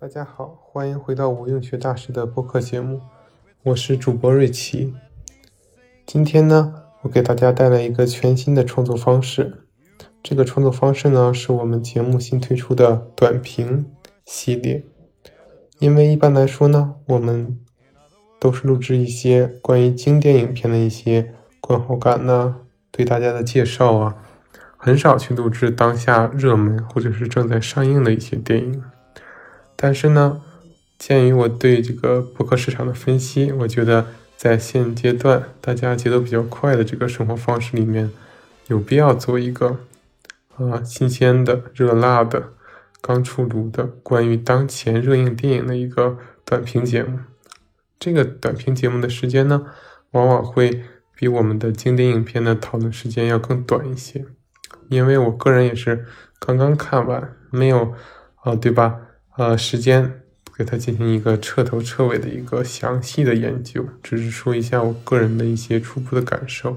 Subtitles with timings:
[0.00, 3.02] 大家好，欢迎回到无用学大师的播客节目，
[3.64, 4.94] 我是主播瑞奇。
[6.06, 9.66] 今天呢，我给大家带来一个全新的创作方式。
[10.22, 13.90] 这个创作方式呢，是我们节目新推出的短评
[14.24, 14.86] 系列。
[15.80, 17.60] 因为一般来说呢，我们
[18.38, 22.56] 都是录制一些关于经典影片的一些观后感呐，
[22.90, 24.16] 对大家的介绍啊，
[24.78, 28.82] 很少去录制当下热门或者是正在上映的一些电影。
[29.82, 30.42] 但是呢，
[30.98, 38.10] 鉴于我对这个博客市场的分析，我觉得在现阶段大家节奏比较快的这个生活方式里面，
[38.66, 39.78] 有必要做一个
[40.58, 42.52] 啊新鲜的、热辣的、
[43.00, 47.18] 刚出炉的关于当前热映电影的一个短评节目。
[47.98, 49.64] 这个短评节目的时间呢，
[50.10, 50.82] 往往会
[51.14, 54.26] 比我们的经典影片的讨论时间要更短一些，
[54.90, 56.04] 因为我个人也是
[56.38, 57.94] 刚刚看完，没有
[58.42, 59.00] 啊，对吧？
[59.40, 60.20] 呃，时间
[60.54, 66.76] 给它进行一个彻头彻尾的一个详细的研究，只是说一下我个人的一些初步的感受，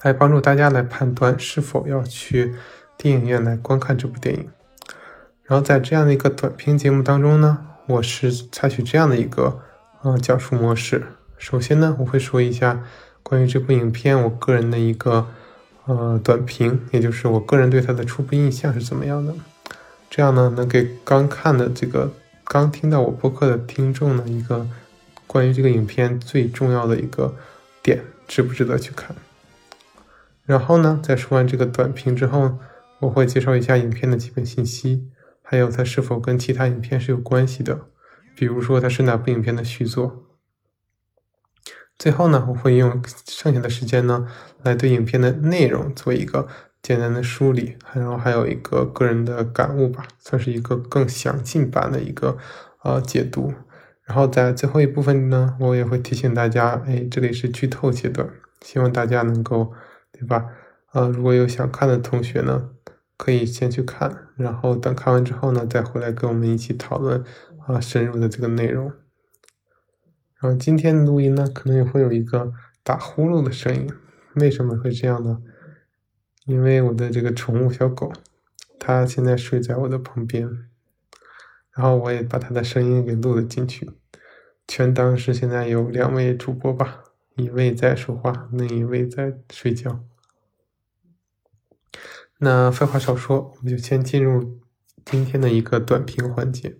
[0.00, 2.54] 来帮助大家来判断是否要去
[2.96, 4.48] 电影院来观看这部电影。
[5.42, 9.60] 然后在这样的一个短评节目当中呢，我是采取这样的一个
[10.00, 11.04] 呃讲述模式。
[11.36, 12.82] 首先呢，我会说一下
[13.22, 15.26] 关于这部影片我个人的一个
[15.84, 19.34] 呃短评，也就是我个人对它的初步印象是怎么样的。
[20.14, 22.12] 这样呢，能给刚看的这个
[22.44, 24.68] 刚听到我播客的听众呢一个
[25.26, 27.34] 关于这个影片最重要的一个
[27.82, 29.16] 点，值不值得去看。
[30.44, 32.58] 然后呢，在说完这个短评之后，
[32.98, 35.08] 我会介绍一下影片的基本信息，
[35.40, 37.86] 还有它是否跟其他影片是有关系的，
[38.36, 40.26] 比如说它是哪部影片的续作。
[41.98, 44.28] 最后呢，我会用剩下的时间呢，
[44.62, 46.48] 来对影片的内容做一个。
[46.82, 52.36] 简单的梳理，然后还有一个个人的感悟吧，算是一个更详尽版的一个
[52.82, 53.54] 呃解读。
[54.04, 58.28] 然后在最后一部分呢，我也会提醒大家，哎，这里是剧透阶段，
[58.60, 59.72] 希望大家能够，
[60.10, 60.46] 对吧？
[60.92, 62.70] 呃，如果有想看的同学呢，
[63.16, 67.22] 可以先去看，然后等看完之后呢，再回来跟我们一起讨论
[67.66, 68.92] 啊深入的这个内容。
[70.40, 73.88] 然后今天的录音呢，可能也会有一个打呼噜的声音，
[74.34, 75.38] 为什么会这样呢？
[76.46, 78.12] 因为我的这个宠物小狗，
[78.78, 80.48] 它现在睡在我的旁边，
[81.72, 83.90] 然后我也把它的声音给录了进去，
[84.66, 87.04] 全当是现在有两位主播吧，
[87.36, 90.00] 一位在说话，另一位在睡觉。
[92.38, 94.60] 那废话少说，我们就先进入
[95.04, 96.76] 今天的一个短评环节。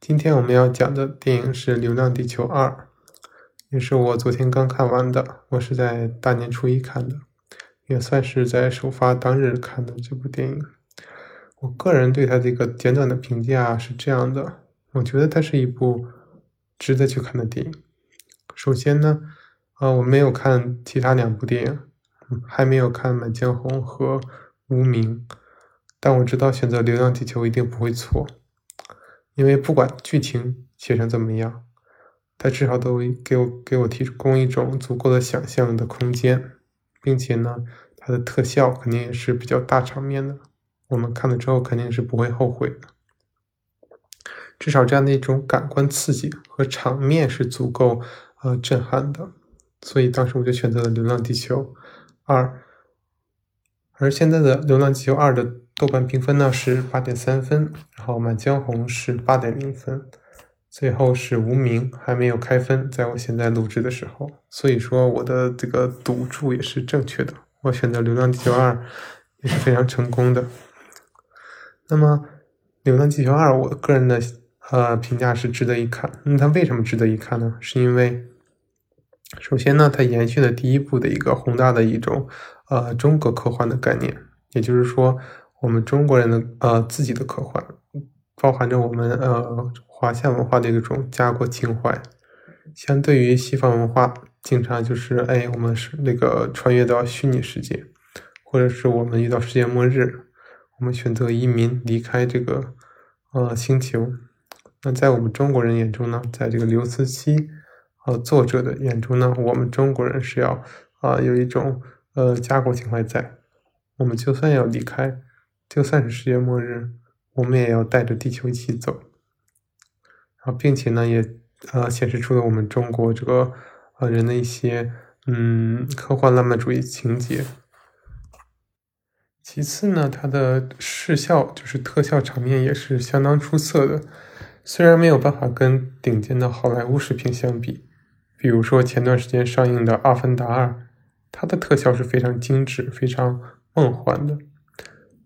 [0.00, 2.68] 今天我们要讲的电影是《流浪地球二》，
[3.70, 7.20] 也是我昨天刚看完的，我是在大年初一看的。
[7.86, 10.64] 也算是在首发当日看的这部电影。
[11.60, 14.60] 我个人对它这个简短的评价是这样的：
[14.92, 16.06] 我觉得它是一部
[16.78, 17.74] 值得去看的电影。
[18.54, 19.22] 首先呢，
[19.74, 21.78] 啊，我没有看其他两部电影，
[22.46, 24.18] 还没有看《满江红》和
[24.68, 25.26] 《无名》，
[26.00, 28.26] 但我知道选择《流浪地球》一定不会错，
[29.34, 31.64] 因为不管剧情写成怎么样，
[32.36, 36.55] 它至少都给我给我提供一种足够的想象的空间。
[37.06, 37.62] 并且呢，
[37.96, 40.36] 它的特效肯定也是比较大场面的，
[40.88, 42.88] 我们看了之后肯定是不会后悔的。
[44.58, 48.02] 至少这样的一种感官刺激和场面是足够
[48.42, 49.30] 呃震撼的，
[49.82, 51.76] 所以当时我就选择了《流浪地球
[52.24, 52.42] 二》。
[53.92, 55.44] 而现在的《流浪地球二》的
[55.76, 60.10] 豆瓣评分呢是八点三分，然后《满江红》是八点零分。
[60.78, 67.32] 最后是无名还没有开分，在我现在录制的时候，所以说我的这个赌注也是正确的，
[67.62, 68.72] 我选择《流浪地球二》
[69.42, 70.44] 也是非常成功的。
[71.88, 72.20] 那么
[72.82, 74.20] 《流浪地球二》，我个人的
[74.70, 76.12] 呃评价是值得一看。
[76.24, 77.56] 那它为什么值得一看呢？
[77.58, 78.26] 是因为
[79.40, 82.28] 首先呢，它延续了第一部的一个宏大的一种
[82.68, 84.14] 呃中国科幻的概念，
[84.52, 85.16] 也就是说
[85.62, 87.64] 我们中国人的呃自己的科幻，
[88.36, 89.72] 包含着我们呃。
[89.98, 92.02] 华夏文化的一种家国情怀，
[92.74, 94.12] 相对于西方文化，
[94.42, 97.86] 经常就是哎，我们是那个穿越到虚拟世界，
[98.44, 100.26] 或者是我们遇到世界末日，
[100.78, 102.74] 我们选择移民离开这个
[103.32, 104.12] 呃星球。
[104.82, 107.48] 那在我们中国人眼中呢，在这个刘慈欣
[108.04, 110.62] 呃作者的眼中呢，我们中国人是要
[111.00, 111.80] 啊有一种
[112.14, 113.38] 呃家国情怀在。
[113.96, 115.22] 我们就算要离开，
[115.70, 116.90] 就算是世界末日，
[117.36, 119.00] 我们也要带着地球一起走。
[120.44, 121.24] 然后，并且呢，也
[121.72, 123.52] 呃显示出了我们中国这个
[123.98, 124.92] 呃人的一些
[125.26, 127.44] 嗯科幻浪漫主义情节。
[129.42, 134.02] 其次呢，它的视效就是特效场面也是相当出色的，
[134.64, 137.88] 虽然没有办法跟顶尖的好莱坞视频相比，
[138.36, 140.66] 比如说前段时间上映的《阿凡达二》，
[141.30, 143.40] 它的特效是非常精致、非常。
[143.78, 144.38] 梦幻的，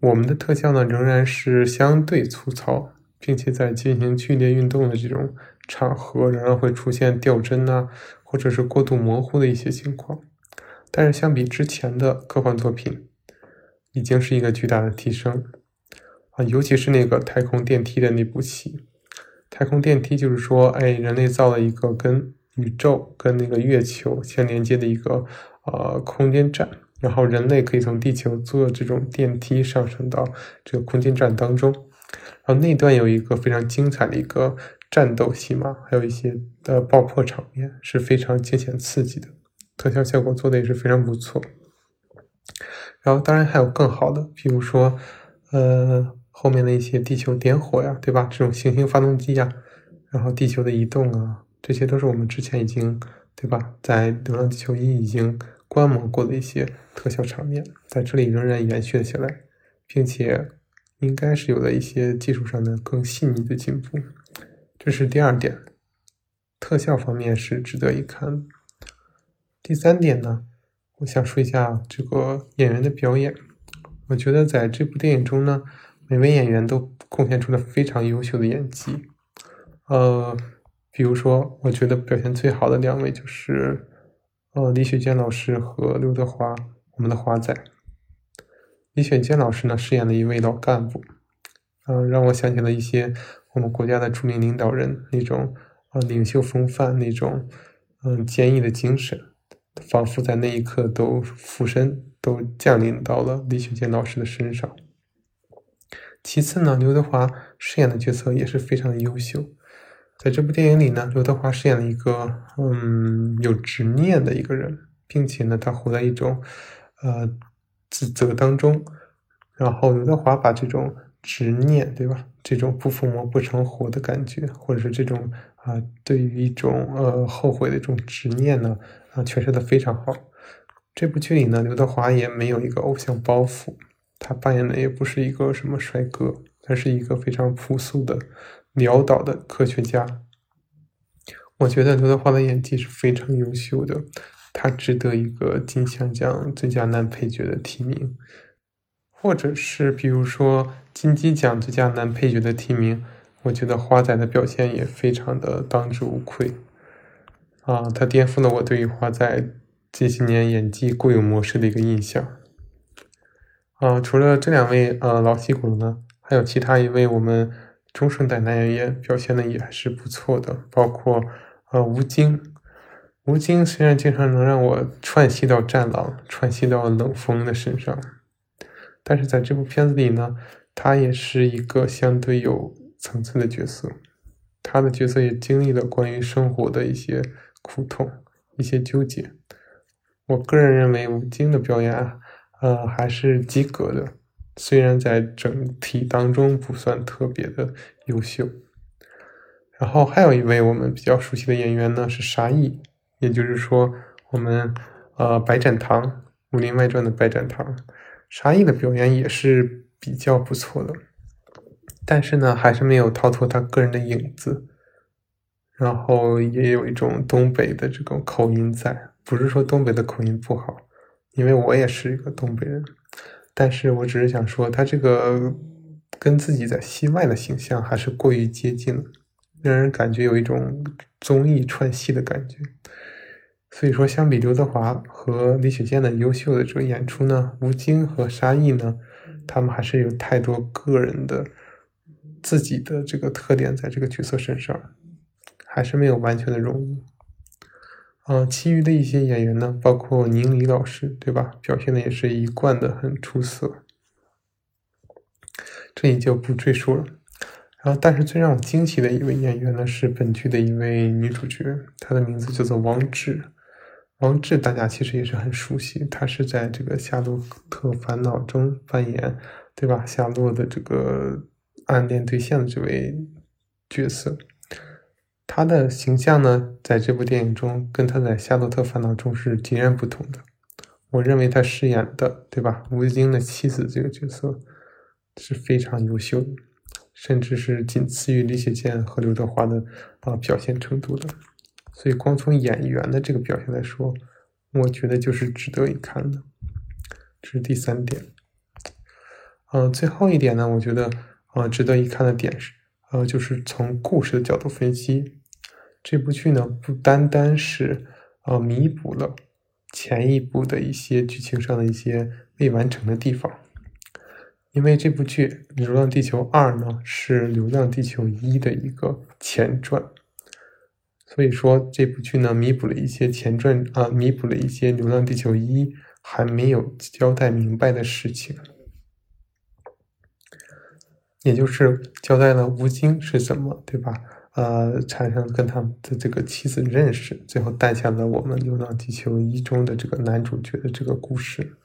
[0.01, 5.35] 我们的特效呢仍然是相对粗糙，并且在进行剧烈运动的这种
[5.69, 7.89] 场合，仍然会出现掉帧啊，
[8.25, 10.21] 或者是过度模糊的一些情况。
[10.91, 13.09] 但是相比之前的科幻作品，
[13.93, 15.45] 已经是一个巨大的提升
[16.31, 16.45] 啊！
[16.45, 18.87] 尤其是那个太空电梯的那部戏，
[19.51, 25.27] 太空电梯就是说，哎，人类造了一个跟宇宙、跟那个月球相连接的一个
[25.65, 26.69] 呃空间站。
[27.01, 30.23] 然后人类可以从地球坐这种电梯上升到
[30.63, 31.73] 这个空间站当中，
[32.45, 34.55] 然后那段有一个非常精彩的一个
[34.91, 39.29] 战斗戏码，还有一些的爆破场面是非常惊险刺激的，
[39.79, 41.41] 特效效果做的也是非常不错。
[43.03, 44.99] 然后当然还有更好的，比如说
[45.53, 48.29] 呃后面的一些地球点火呀，对吧？
[48.31, 49.49] 这种行星发动机呀，
[50.11, 53.01] 然后地球的移动啊，这些都是我们之前已经
[53.35, 55.39] 对吧，在《流浪地球一》已经。
[55.71, 59.43] 观摩过的一些特效场面，在这里仍然延续了下来，
[59.87, 60.51] 并且
[60.99, 64.01] 应该是有了一些技术上的更细腻的进步。
[64.77, 65.61] 这是第二点，
[66.59, 68.49] 特效方面是值得一看。
[69.63, 70.45] 第三点呢，
[70.99, 73.33] 我想说一下这个演员的表演。
[74.09, 75.63] 我觉得在这部电影中呢，
[76.09, 79.07] 每位演员都贡献出了非常优秀的演技。
[79.87, 80.37] 呃，
[80.91, 83.87] 比如说，我觉得表现最好的两位就是。
[84.53, 86.57] 呃，李雪健老师和刘德华，
[86.97, 87.55] 我们的华仔。
[88.93, 91.01] 李雪健老师呢，饰演了一位老干部，
[91.87, 93.15] 嗯，让我想起了一些
[93.55, 95.55] 我们国家的著名领导人那种
[95.93, 97.49] 呃领袖风范，那种
[98.03, 99.21] 嗯坚毅的精神，
[99.81, 104.75] 仿佛在那一刻都附身，都降临到了李雪健老师的身上。
[106.25, 109.45] 其次呢，刘德华饰演的角色也是非常优秀。
[110.23, 116.43] 在这部电影里呢，刘德华饰演了一个嗯有执念的一个人，并且呢，他活在一种
[117.01, 117.27] 呃
[117.89, 118.85] 自责当中。
[119.57, 122.27] 然后刘德华把这种执念，对吧？
[122.43, 128.79] 这种不疯魔不成活的感觉，或者是这种啊对于一种呃后悔的一种执念呢，
[129.15, 130.13] 啊诠释的非常好。
[130.95, 133.75] 这部剧里呢，刘德华也没有一个偶像包袱，
[134.19, 138.19] 他扮演的也不是一个什么帅哥，他是一个非常朴素的。
[138.75, 140.07] 潦倒的科学家，
[141.59, 144.05] 我觉得刘德华的演技是非常优秀的，
[144.53, 148.17] 他值得一个金像奖最佳男配角的提名，
[149.11, 153.05] 或者是比如说金鸡奖最佳男配角的提名。
[153.43, 156.53] 我觉得华仔的表现也非常的当之无愧，
[157.63, 159.49] 啊，他颠覆了我对于华仔
[159.91, 162.37] 这些年演技固有模式的一个印象。
[163.75, 167.51] 啊，除了这两位呃老戏骨呢，还有其他一位我们。
[167.93, 171.23] 中生代男演员表现的也还是不错的，包括
[171.71, 172.41] 呃吴京。
[173.27, 178.01] 吴京虽然经常能让我串戏到战狼，串戏到冷锋的身上，
[179.05, 180.37] 但是在这部片子里呢，
[180.75, 183.93] 他也是一个相对有层次的角色。
[184.63, 187.23] 他的角色也经历了关于生活的一些
[187.63, 188.11] 苦痛、
[188.57, 189.33] 一些纠结。
[190.27, 192.13] 我个人认为吴京的表演，
[192.61, 194.15] 呃还是及格的。
[194.57, 197.73] 虽然在整体当中不算特别的
[198.07, 198.49] 优秀，
[199.79, 202.83] 然后还有一位我们比较熟悉的演员呢是沙溢，
[203.19, 203.95] 也就是说
[204.31, 204.75] 我们
[205.17, 206.03] 呃白展堂
[206.53, 207.77] 《武林外传》的白展堂，
[208.29, 210.93] 沙溢的表演也是比较不错的，
[212.05, 214.67] 但是呢还是没有逃脱他个人的影子，
[215.77, 220.77] 然后也有一种东北的这种口音在，不是说东北的口音不好，
[221.33, 222.85] 因为我也是一个东北人。
[223.61, 225.55] 但是我只是想说，他这个
[226.19, 229.05] 跟自己在戏外的形象还是过于接近了，
[229.61, 230.83] 让人感觉有一种
[231.21, 232.57] 综艺串戏的感觉。
[233.71, 238.97] 所以说，相比刘德华和李雪健的优秀的这个演出呢，吴京和沙溢呢，
[239.47, 241.45] 他们还是有太多个人的
[242.43, 244.95] 自己的这个特点在这个角色身上，
[245.67, 247.05] 还是没有完全的融入。
[248.33, 251.51] 嗯，其余的一些演员呢，包括宁理老师，对吧？
[251.61, 253.83] 表现的也是一贯的很出色，
[255.97, 257.05] 这里就不赘述了。
[257.83, 263.43] 然后，但是最让我惊喜的一位演员呢，是本剧的一位女主角，她的名字叫做王志。
[264.19, 269.39] 王志大家其实也是很熟悉，她是在这个《夏洛特烦恼》中扮演，
[269.75, 270.07] 对吧？
[270.07, 271.49] 夏洛的这个
[271.87, 273.27] 暗恋对象的这位
[273.89, 274.39] 角色。
[275.53, 280.39] 他的形象呢，在这部电影中跟他在《夏洛特烦恼》中是截然不同的。
[281.11, 282.85] 我认为他饰演的，对吧？
[282.93, 284.61] 吴京的妻子这个角色
[285.39, 286.51] 是非常优秀的。
[287.13, 289.85] 甚至是仅次于李雪健和刘德华的
[290.21, 291.29] 啊表现程度的，
[291.93, 294.15] 所以光从演员的这个表现来说，
[294.73, 296.45] 我觉得就是值得一看的。
[297.43, 298.23] 这是第三点。
[299.73, 301.11] 呃，最后一点呢，我觉得
[301.49, 302.73] 啊值得一看的点是，
[303.11, 305.40] 呃，就是从故事的角度分析，
[306.03, 308.07] 这部剧呢不单单是
[308.43, 309.37] 啊弥补了
[309.93, 313.53] 前一部的一些剧情上的一些未完成的地方。
[314.73, 320.01] 因为这部剧《流浪地球二》呢是《流浪地球一》的一个前传，
[321.27, 325.87] 所以说这部剧呢弥补了一些前传啊，弥补了一些《流浪地球一》
[326.23, 328.57] 还没有交代明白的事情，
[331.43, 334.15] 也就是交代了吴京是怎么对吧？
[334.55, 341.77] 呃，产生跟他的这个妻子认识，最后诞下了我们《流浪地球一》中的这个男主角的这个故事。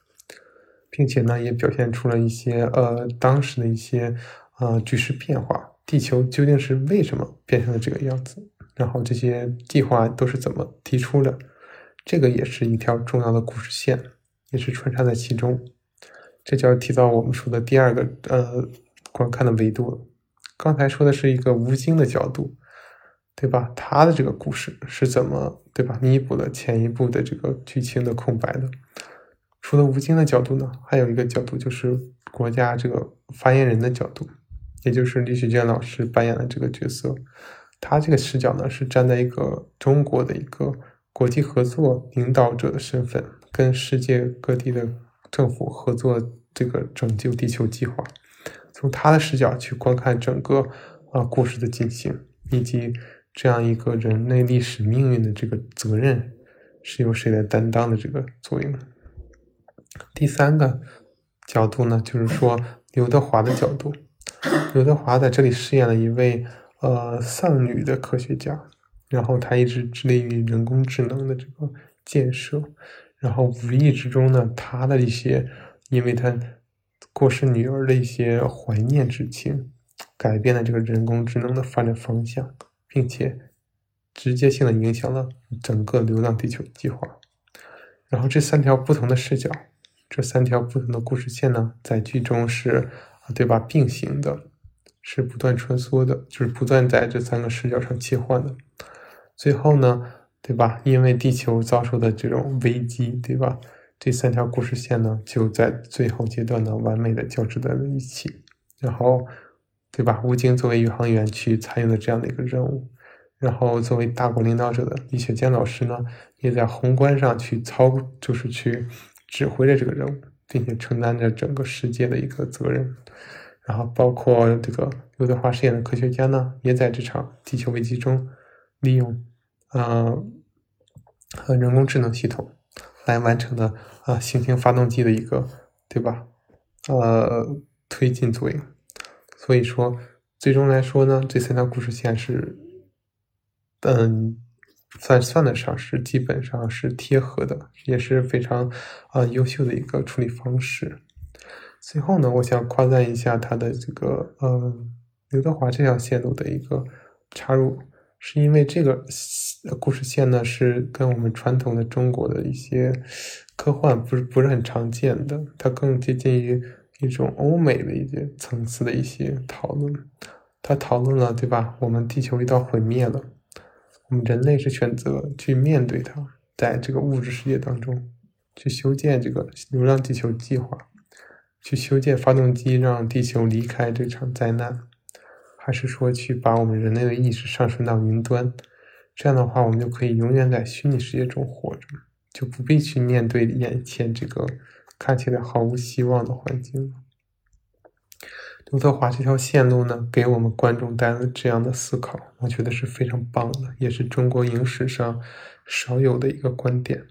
[0.92, 4.16] 并且呢，也表现出了一些呃当时的一些
[4.60, 8.42] 呃局势变化，地球究竟是为什么变成了这个样子，
[8.76, 11.38] 然后这些计划都是怎么提出的，
[12.06, 14.02] 这个也是一条重要的故事线，
[14.52, 15.60] 也是穿插在其中。
[16.46, 18.66] 这就要提到我们说的第二个呃
[19.12, 20.00] 观看的维度了。
[20.58, 22.56] 刚才说的是一个吴京的角度，
[23.36, 23.72] 对吧？
[23.76, 28.70] 他的这个故事是怎么对吧弥补了前一部的这个剧情的空白的？
[29.62, 32.00] 除了吴京的角度呢，还有一个角度就是
[32.32, 34.30] 国家这个发言人的角度，
[34.84, 37.16] 也就是李雪健老师扮演的这个角色，
[37.82, 40.72] 他这个视角呢是站在一个中国的一个
[41.12, 44.88] 国际合作领导者的身份，跟世界各地的
[45.32, 46.22] 政府合作
[46.54, 48.04] 这个拯救地球计划，
[48.76, 50.68] 从他的视角去观看整个
[51.14, 52.92] 啊故事的进行，以及
[53.34, 56.34] 这样一个人类历史命运的这个责任
[56.84, 58.78] 是由谁来担当的这个作用。
[60.14, 60.82] 第三个
[61.48, 62.60] 角度呢，就是说
[62.92, 63.94] 刘德华的角度。
[64.74, 66.46] 刘德华在这里饰演了一位
[66.82, 68.62] 呃丧女的科学家，
[69.08, 71.72] 然后他一直致力于人工智能的这个
[72.04, 72.62] 建设，
[73.20, 75.50] 然后无意之中呢，他的一些
[75.90, 76.38] 因为他
[77.18, 79.72] 过世女儿的一些怀念之情，
[80.18, 82.54] 改变了这个人工智能的发展方向，
[82.90, 83.40] 并且
[84.14, 85.30] 直接性的影响了
[85.64, 87.00] 整个《流浪地球》计划。
[88.10, 89.50] 然后这三条不同的视角。
[90.10, 92.90] 这三条不同的故事线呢，在剧中是，
[93.34, 93.60] 对吧？
[93.60, 94.48] 并行的，
[95.02, 98.58] 是不断穿梭的，就是不断在这三个视角上切换的。
[99.38, 100.82] 最后呢，对吧？
[100.84, 103.58] 因为地球遭受的这种危机，对吧？
[104.00, 108.44] 这三条故事线呢，就在最后阶段呢，完美的交织在了一起。
[108.80, 109.26] 然后，
[109.92, 110.22] 对吧？
[110.24, 112.90] 吴京作为宇航员去参与了这样的一个任务，
[113.38, 116.06] 然后作为大国领导者的李雪健老师呢，
[116.40, 118.88] 也在宏观上去操，就是去。
[119.28, 122.96] 指挥着这个任务，并且承担着整个世界的一个责任，
[123.66, 128.30] 然后包括这个刘德华饰演的科学家呢，也在这场地球危机中
[128.80, 129.26] 利用
[129.72, 130.24] 呃
[131.36, 132.55] 和人工智能系统
[133.06, 135.48] 来完成的啊行星发动机的一个
[135.88, 136.28] 对吧
[136.88, 137.58] 呃
[137.90, 138.62] 推进作用。
[139.38, 139.98] 所以说，
[140.38, 142.58] 最终来说呢，这三条故事线是
[143.82, 144.40] 嗯。
[144.98, 148.72] 算算得上是基本上是贴合的，也是非常
[149.10, 151.02] 啊优秀的一个处理方式。
[151.82, 154.74] 最后呢，我想夸赞一下他的这个呃
[155.32, 156.82] 刘德华这条线路的一个
[157.32, 157.78] 插入，
[158.20, 159.06] 是因为这个
[159.80, 162.92] 故事线呢是跟我们传统的中国的一些
[163.56, 166.62] 科幻不是不是很常见的，它更接近于
[167.02, 169.94] 一种欧美的一些层次的一些讨论。
[170.62, 171.78] 他讨论了对吧？
[171.80, 173.22] 我们地球遇到毁灭了。
[174.10, 176.26] 我们人类是选择去面对它，
[176.58, 178.10] 在这个物质世界当中，
[178.56, 180.76] 去修建这个流浪地球计划，
[181.62, 184.88] 去修建发动机，让地球离开这场灾难，
[185.66, 188.54] 还是说去把我们人类的意识上升到云端？
[189.16, 191.88] 这样的话，我们就可以永远在虚拟世界中活着，
[192.32, 194.46] 就不必去面对眼前这个
[195.00, 196.98] 看起来毫无希望的环境了。
[198.68, 205.20] 刘德华这条线路呢，给我们观众带来这样的思考，我觉得是非常棒的，也是中国影史上
[205.66, 207.08] 少有的一个观点。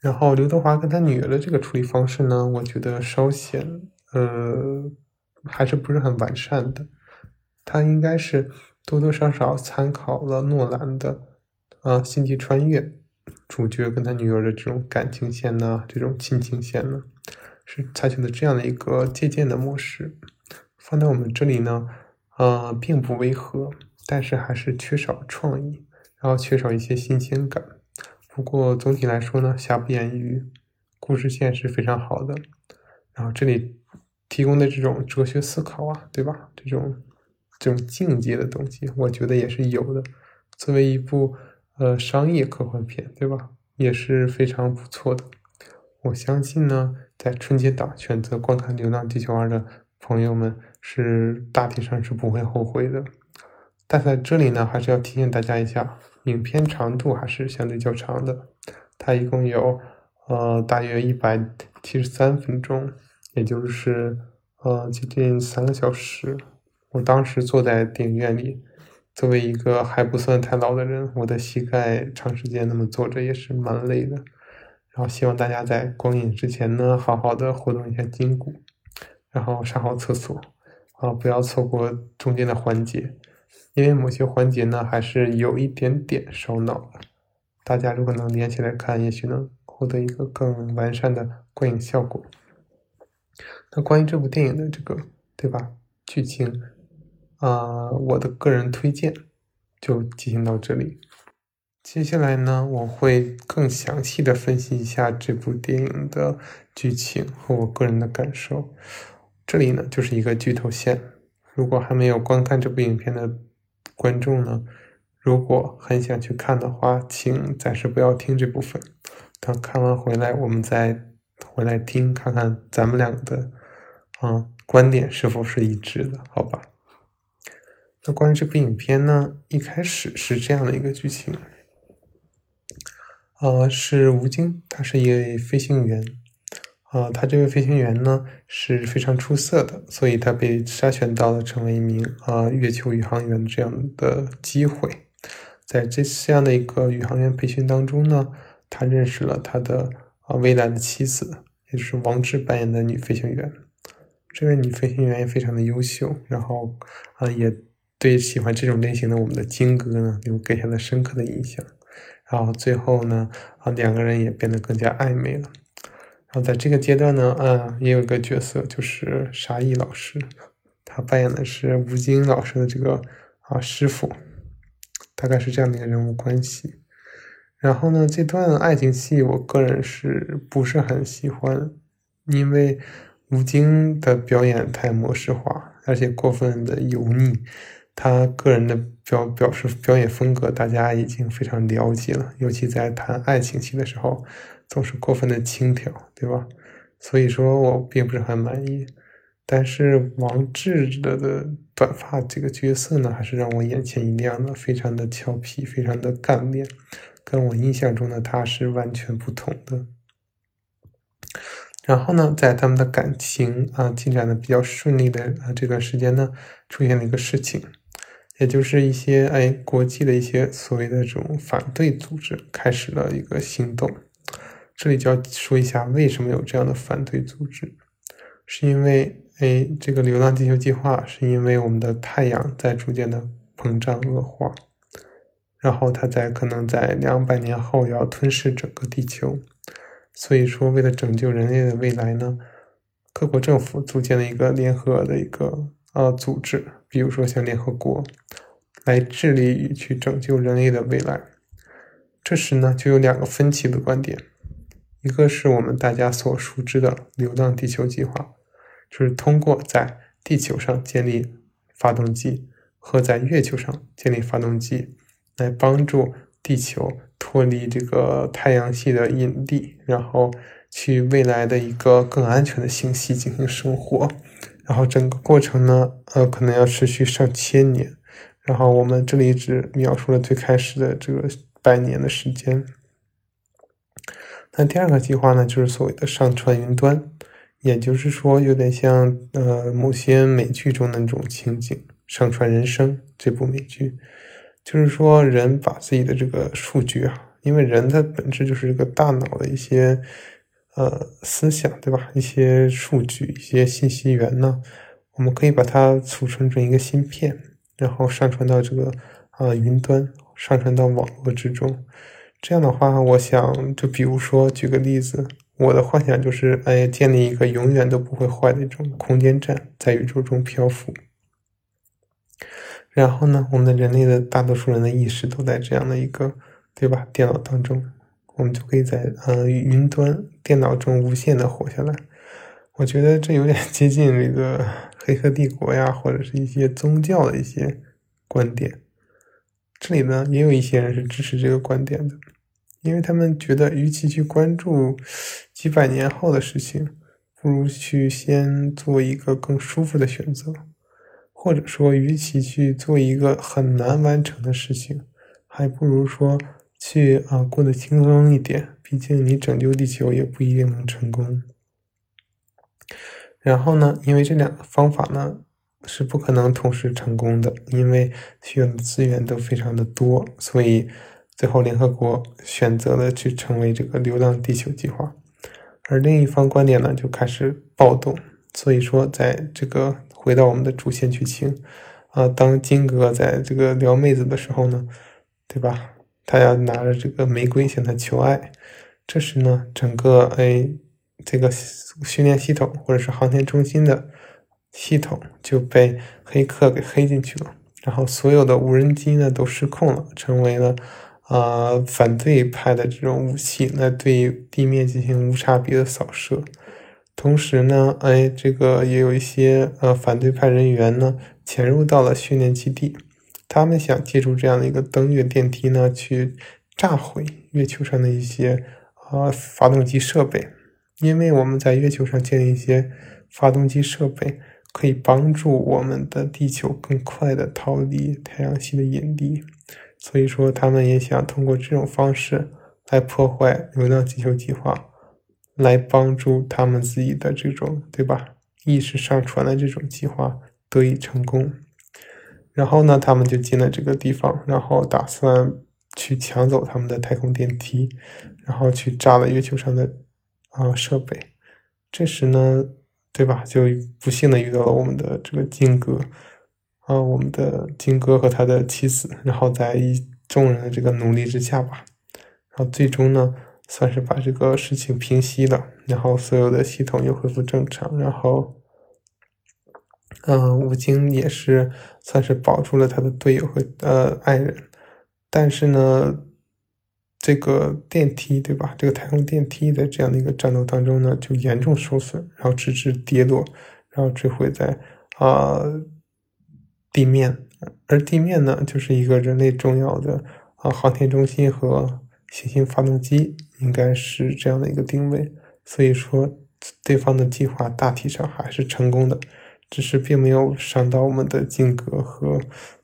[0.00, 3.82] 然后刘德华跟他女儿的这个处理方式呢，我觉得稍显
[4.14, 4.90] 呃，
[5.44, 6.86] 还是不是很完善的。
[7.66, 8.50] 它应该是
[8.86, 11.20] 多多少少参考了诺兰的
[11.82, 12.80] 啊《星际穿越》，
[13.48, 17.02] 主角跟他女儿的这种感情线呢，这种亲情线呢，
[17.64, 20.16] 是采取的这样的一个借鉴的模式。
[20.78, 21.88] 放在我们这里呢，
[22.38, 23.70] 呃，并不违和，
[24.06, 25.84] 但是还是缺少创意，
[26.20, 27.64] 然后缺少一些新鲜感。
[28.32, 30.44] 不过总体来说呢，瑕不掩瑜，
[31.00, 32.36] 故事线是非常好的。
[33.14, 33.80] 然后这里
[34.28, 36.50] 提供的这种哲学思考啊，对吧？
[36.54, 37.02] 这种
[37.58, 40.02] 这种境界的东西，我觉得也是有的。
[40.56, 41.34] 作为一部
[41.78, 43.50] 呃商业科幻片，对吧？
[43.76, 45.24] 也是非常不错的。
[46.02, 49.64] 我相信呢，在春节档选择观看《流浪地球二》的
[50.00, 50.56] 朋友们。
[50.88, 53.02] 是大体上是不会后悔的，
[53.88, 58.50] 但在这里呢，还是要提醒大家一下，影片长度还是相对较长的，
[58.96, 59.80] 它一共有
[60.28, 61.44] 呃大约一百
[61.82, 62.92] 七十三分钟，
[63.34, 64.16] 也就是
[64.62, 66.36] 呃接近三个小时。
[66.96, 68.62] 我当时坐在电影院里，
[69.14, 74.16] 作为一个还不算太老的人，我的膝盖长时间那么坐着也是蛮累的。
[74.90, 78.54] 然后希望大家在观影之前呢，好好的活动一下筋骨，
[79.30, 80.40] 然后上好厕所。
[80.94, 83.12] 啊，不要错过中间的环节，
[83.74, 87.00] 因为某些环节呢还是有一点点烧脑的。
[87.62, 92.24] 大家如果能连起来看，也许能获得一个更完善的观影效果。
[93.72, 94.96] 那关于这部电影的这个，
[95.36, 95.72] 对吧？
[96.06, 96.62] 剧情
[97.38, 99.14] 啊，我的个人推荐
[99.80, 101.00] 就进行到这里。
[101.82, 106.36] 接下来呢，我会更详细的分析一下这部电影的
[106.74, 108.74] 剧情和我个人的感受。
[109.46, 111.00] 这里呢就是一个剧透线，
[111.54, 113.38] 如果还没有观看这部影片的
[113.94, 114.64] 观众呢，
[115.20, 118.82] 如果很想去看的话，请暂时不要听这部分，
[119.38, 121.04] 等看完回来我们再
[121.44, 123.52] 回来听，看看咱们两个的
[124.18, 126.60] 啊观点是否是一致的，好吧？
[128.06, 131.34] 那关于这部影片呢，一开始是这样的一个剧情，
[133.40, 136.04] 呃，是吴京，他是一位飞行员。
[136.90, 145.08] 啊，他这位飞行员呢是非常出色的，所以他被筛选到了成为一名啊月球宇航员这样的机会。
[145.66, 148.28] 在这这样的一个宇航员培训当中呢，
[148.70, 149.90] 他认识了他的
[150.22, 151.42] 啊未来的妻子，
[151.72, 153.52] 也就是王志扮演的女飞行员。
[154.32, 156.78] 这位女飞行员也非常的优秀，然后
[157.16, 157.54] 啊也
[157.98, 161.64] 对喜欢这种类型的我们的金哥呢有给下了深刻的印象。
[162.30, 165.50] 然后最后呢啊两个人也变得更加暧昧了。
[166.26, 170.18] 然后在这个阶段呢，嗯，也有一个角色，就是沙溢老师，
[170.84, 173.00] 他扮演的是吴京老师的这个
[173.42, 174.12] 啊师傅，
[175.14, 176.82] 大概是这样的一个人物关系。
[177.58, 181.70] 然后呢，这段爱情戏，我个人是不是很喜欢？
[182.26, 182.80] 因为
[183.30, 187.38] 吴京的表演太模式化，而且过分的油腻。
[187.96, 194.24] 他个人的表表示表演风格，大家已经非常了解了，尤其在谈爱情戏的时候。
[194.68, 196.44] 总是过分的轻佻，对吧？
[196.98, 198.84] 所以说我并不是很满意。
[199.46, 206.66] 但是王志的的短发这个角色呢，还是让我眼前一亮的，非常的俏皮，非常的干练，
[207.22, 209.86] 跟我印象中的他是完全不同的。
[211.84, 216.32] 然后呢，在他们的感情啊进展的比较顺利的啊这段时间呢，
[216.68, 217.62] 出现了一个事情，
[218.38, 223.90] 也就是一些哎国际的一些所谓的这种反对组织开始了一个行动。
[224.74, 227.74] 这里就要说一下，为什么有这样的反对组织？
[228.44, 234.54] 是因为，哎，这个流浪地球计划是因为我们的太阳在逐渐的膨胀恶化，
[235.58, 239.38] 然后它在可能在两百年后要吞噬整个地球。
[240.12, 242.38] 所以说，为了拯救人类的未来呢，
[243.12, 248.04] 各国政府组建了一个联合的一个呃组织，比如说像联合国，
[248.84, 251.22] 来致力于去拯救人类的未来。
[252.22, 254.18] 这时呢，就有两个分歧的观点。
[255.00, 258.34] 一个是我们大家所熟知的“流浪地球计划”，
[258.90, 261.34] 就是通过在地球上建立
[261.74, 264.94] 发动机和在月球上建立发动机，
[265.38, 270.30] 来帮助地球脱离这个太阳系的引力，然后
[270.70, 274.10] 去未来的一个更安全的星系进行生活。
[274.66, 277.96] 然后整个过程呢，呃，可能要持续上千年。
[278.42, 281.28] 然后我们这里只描述了最开始的这个
[281.62, 282.64] 百年的时间。
[284.56, 287.10] 那第二个计划呢，就是所谓的上传云端，
[287.60, 291.76] 也就是说，有点像呃某些美剧中的那种情景，
[292.06, 293.98] 《上传人生》这部美剧，
[294.64, 300.00] 就是说人把自己的这个数据啊，因为人的本质就是这个大脑的一些
[300.76, 302.10] 呃思想，对吧？
[302.14, 304.62] 一些数据、一些信息源呢，
[305.14, 307.36] 我们可以把它储存成一个芯片，
[307.76, 308.92] 然后上传到这个
[309.30, 311.84] 啊云端，上传到网络之中。
[312.40, 320.92] 这样的话，我想就比如说举个例子，我的幻想就是，哎，建立一个永远都不会坏的一种空间站，在宇宙中漂浮。
[322.90, 326.34] 然后呢，我们的人类的大多数人的意识都在这样的一个，
[326.74, 327.06] 对吧？
[327.12, 327.90] 电脑当中，
[328.36, 331.92] 我们就可以在呃云端电脑中无限的活下来。
[332.74, 334.58] 我觉得这有点接近这个
[335.04, 337.80] 《黑客帝国》呀，或者是一些宗教的一些
[338.28, 338.80] 观点。
[339.80, 342.14] 这里呢，也有一些人是支持这个观点的，
[342.82, 344.96] 因为他们觉得，与其去关注
[345.52, 346.90] 几百年后的事情，
[347.42, 350.52] 不如去先做一个更舒服的选择，
[351.32, 355.02] 或者说，与其去做一个很难完成的事情，
[355.48, 356.38] 还不如说
[356.78, 358.75] 去啊过得轻松一点。
[358.88, 361.42] 毕竟你拯救地球也不一定能成功。
[363.40, 365.40] 然后呢，因为这两个方法呢。
[365.88, 368.10] 是不可能同时成功的，因为
[368.42, 370.88] 需要的资源都非常的多，所以
[371.36, 375.14] 最后联合国选择了去成为这个“流浪地球”计划，
[375.88, 378.18] 而另一方观点呢就开始暴动。
[378.52, 381.62] 所以说，在这个回到我们的主线剧情
[382.08, 384.88] 啊，当金哥在这个撩妹子的时候呢，
[385.46, 385.92] 对吧？
[386.24, 388.50] 他要拿着这个玫瑰向她求爱，
[389.06, 390.68] 这时呢，整个哎
[391.24, 394.10] 这个训练系统或者是航天中心的。
[394.72, 400.76] 系统就被黑客给黑进去了，然后所有的无人机呢都失控了，成为了
[401.22, 406.42] 啊反对派的这种武器，来对地面进行无差别的扫射。
[407.14, 411.16] 同时呢，哎，这个也有一些呃反对派人员呢
[411.46, 412.94] 潜入到了训练基地，
[413.48, 416.36] 他们想借助这样的一个登月电梯呢去
[416.76, 418.62] 炸毁月球上的一些
[419.10, 420.48] 啊发动机设备，
[421.00, 422.90] 因为我们在月球上建立一些
[423.30, 424.40] 发动机设备。
[424.72, 429.42] 可以帮助我们的地球更快的逃离太阳系的引力，
[429.96, 432.50] 所以说他们也想通过这种方式
[432.90, 434.90] 来破坏流浪地球计划，
[435.54, 438.34] 来帮助他们自己的这种对吧
[438.66, 441.54] 意识上传的这种计划得以成功。
[442.52, 445.54] 然后呢，他们就进了这个地方，然后打算
[445.96, 447.88] 去抢走他们的太空电梯，
[448.46, 449.92] 然后去炸了月球上的
[450.50, 451.18] 啊设备。
[451.92, 452.64] 这时呢。
[453.16, 453.42] 对吧？
[453.46, 453.62] 就
[453.98, 455.98] 不幸的遇到了我们的这个金哥，
[456.80, 461.86] 啊，我们的金哥和他的妻子，然后在一众人的这个努力之下吧，
[462.50, 463.34] 然后最终呢，
[463.68, 468.60] 算是把这个事情平息了，然后所有的系统又恢复正常，然后，
[470.26, 474.68] 嗯，吴京也是算是保住了他的队友和呃爱人，
[475.30, 476.25] 但是呢。
[477.26, 478.72] 这个电梯对吧？
[478.78, 483.44] 这个太空电梯在这样的一个战斗当中呢，就严重受损，然后直至跌落，
[483.90, 484.78] 然后坠毁在
[485.18, 485.60] 啊
[486.92, 487.36] 地面。
[487.88, 490.22] 而地面呢，就是一个人类重要的
[490.54, 495.34] 啊航天中心和行星发动机，应该是这样的一个定位。
[495.64, 496.38] 所以说，
[496.84, 499.18] 对方的计划大体上还是成功的，
[499.68, 502.40] 只是并没有伤到我们的金格和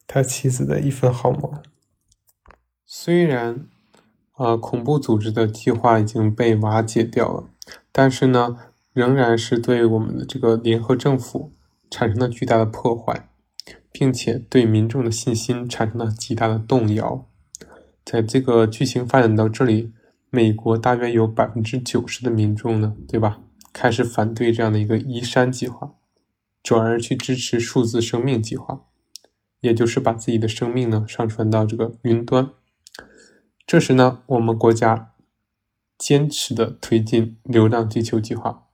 [0.08, 1.62] 他妻子的一分毫毛。
[2.84, 3.68] 虽然。
[4.42, 7.48] 呃，恐怖组织的计划已经被瓦解掉了，
[7.92, 8.56] 但是呢，
[8.92, 11.52] 仍然是对我们的这个联合政府
[11.88, 13.28] 产生了巨大的破坏，
[13.92, 17.24] 并且对民众的信心产生了极大的动摇。
[18.04, 19.92] 在这个剧情发展到这里，
[20.28, 23.38] 美国大约有百分之九十的民众呢，对吧，
[23.72, 25.92] 开始反对这样的一个移山计划，
[26.64, 28.80] 转而去支持数字生命计划，
[29.60, 32.50] 也就是把自己的生命呢上传到这个云端。
[33.64, 35.14] 这时呢，我们国家
[35.96, 38.66] 坚持的推进“流浪地球”计划，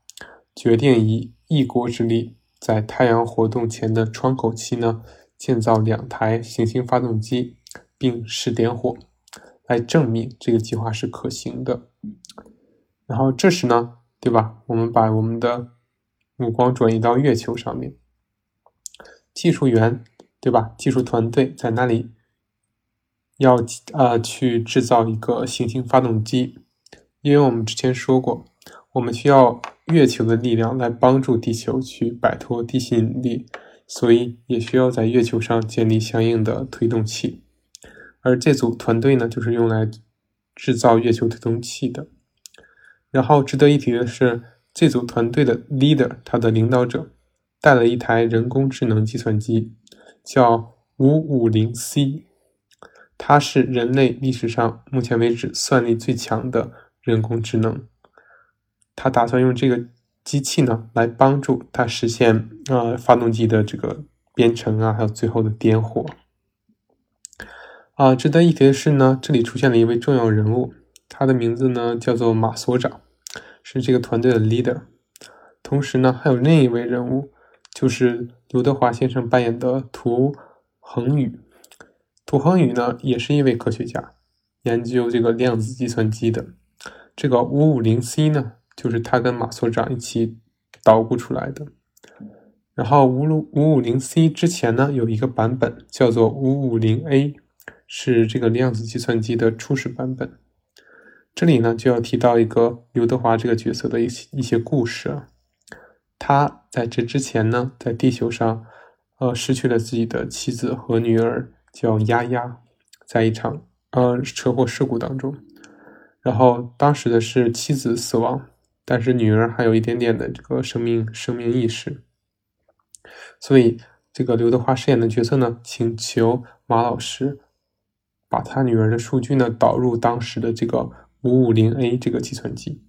[0.57, 5.05] 决定以一国之力，在太阳活动前的窗口期呢，
[5.37, 7.57] 建造两台行星发动机，
[7.97, 8.97] 并试点火，
[9.67, 11.89] 来证明这个计划是可行的。
[13.07, 14.63] 然后这时呢，对吧？
[14.67, 15.73] 我们把我们的
[16.37, 17.95] 目光转移到月球上面，
[19.33, 20.03] 技术员，
[20.41, 20.75] 对吧？
[20.77, 22.11] 技术团队在那里。
[23.39, 23.57] 要
[23.93, 26.59] 呃去制造一个行星发动机，
[27.23, 28.45] 因为我们之前说过，
[28.93, 33.47] 我们需要月球的力量来帮助地球去摆脱地心引力，
[33.87, 37.45] 所以也需要在月球上建立相应的推动器。
[38.21, 39.89] 而这组团队呢，就是用来
[40.55, 42.09] 制造月球推动器的。
[43.11, 44.43] 然后值得一提的是，
[44.75, 47.13] 这组团队的 leader，他的领导者
[47.61, 49.73] 带了一台人工智能计算机，
[50.25, 52.25] 叫五五零 C。
[53.19, 56.71] 它是人类历史上目前为止算力最强的
[57.03, 57.85] 人工智能。
[58.95, 59.87] 他打算用这个
[60.25, 64.05] 机器呢，来帮助他实现呃发动机的这个
[64.35, 66.07] 编程啊，还有最后的点火。
[67.95, 70.73] 啊，值得一提的是呢，这里出现了一位重要人物，
[71.09, 73.01] 他的名字呢叫做马所长，
[73.63, 74.83] 是这个团队的 leader。
[75.63, 77.33] 同时呢，还有另一位人物，
[77.75, 80.35] 就是刘德华先生扮演的涂
[80.79, 81.41] 恒宇。
[82.29, 84.13] 涂恒宇呢，也是一位科学家，
[84.65, 86.49] 研究这个量子计算机的。
[87.17, 90.37] 这个五五零 C 呢，就是他跟马所长一起
[90.85, 91.69] 捣鼓出来的。
[92.75, 97.35] 然后五五五五零 C 之前呢，有一个版本叫做五五零 A。
[97.87, 100.39] 是这个量子计算机的初始版本。
[101.35, 105.29] 这里呢，就要提到一个刘德华这个角色的一些一些故事啊。
[106.19, 108.67] 他在这之前呢，在地球上，
[109.19, 112.59] 呃，失去了自己的妻子和女儿，叫丫丫，
[113.07, 115.37] 在一场呃车祸事故当中。
[116.21, 118.47] 然后当时的是妻子死亡，
[118.85, 122.03] 但是女儿还有一点点的这个生命生命意识。
[123.41, 123.79] 所以
[124.13, 127.41] 这个刘德华饰演的角色呢，请求马老师。
[128.31, 130.91] 把他女儿的数据呢导入当时的这个
[131.23, 132.83] 五五零 A 这个计算机，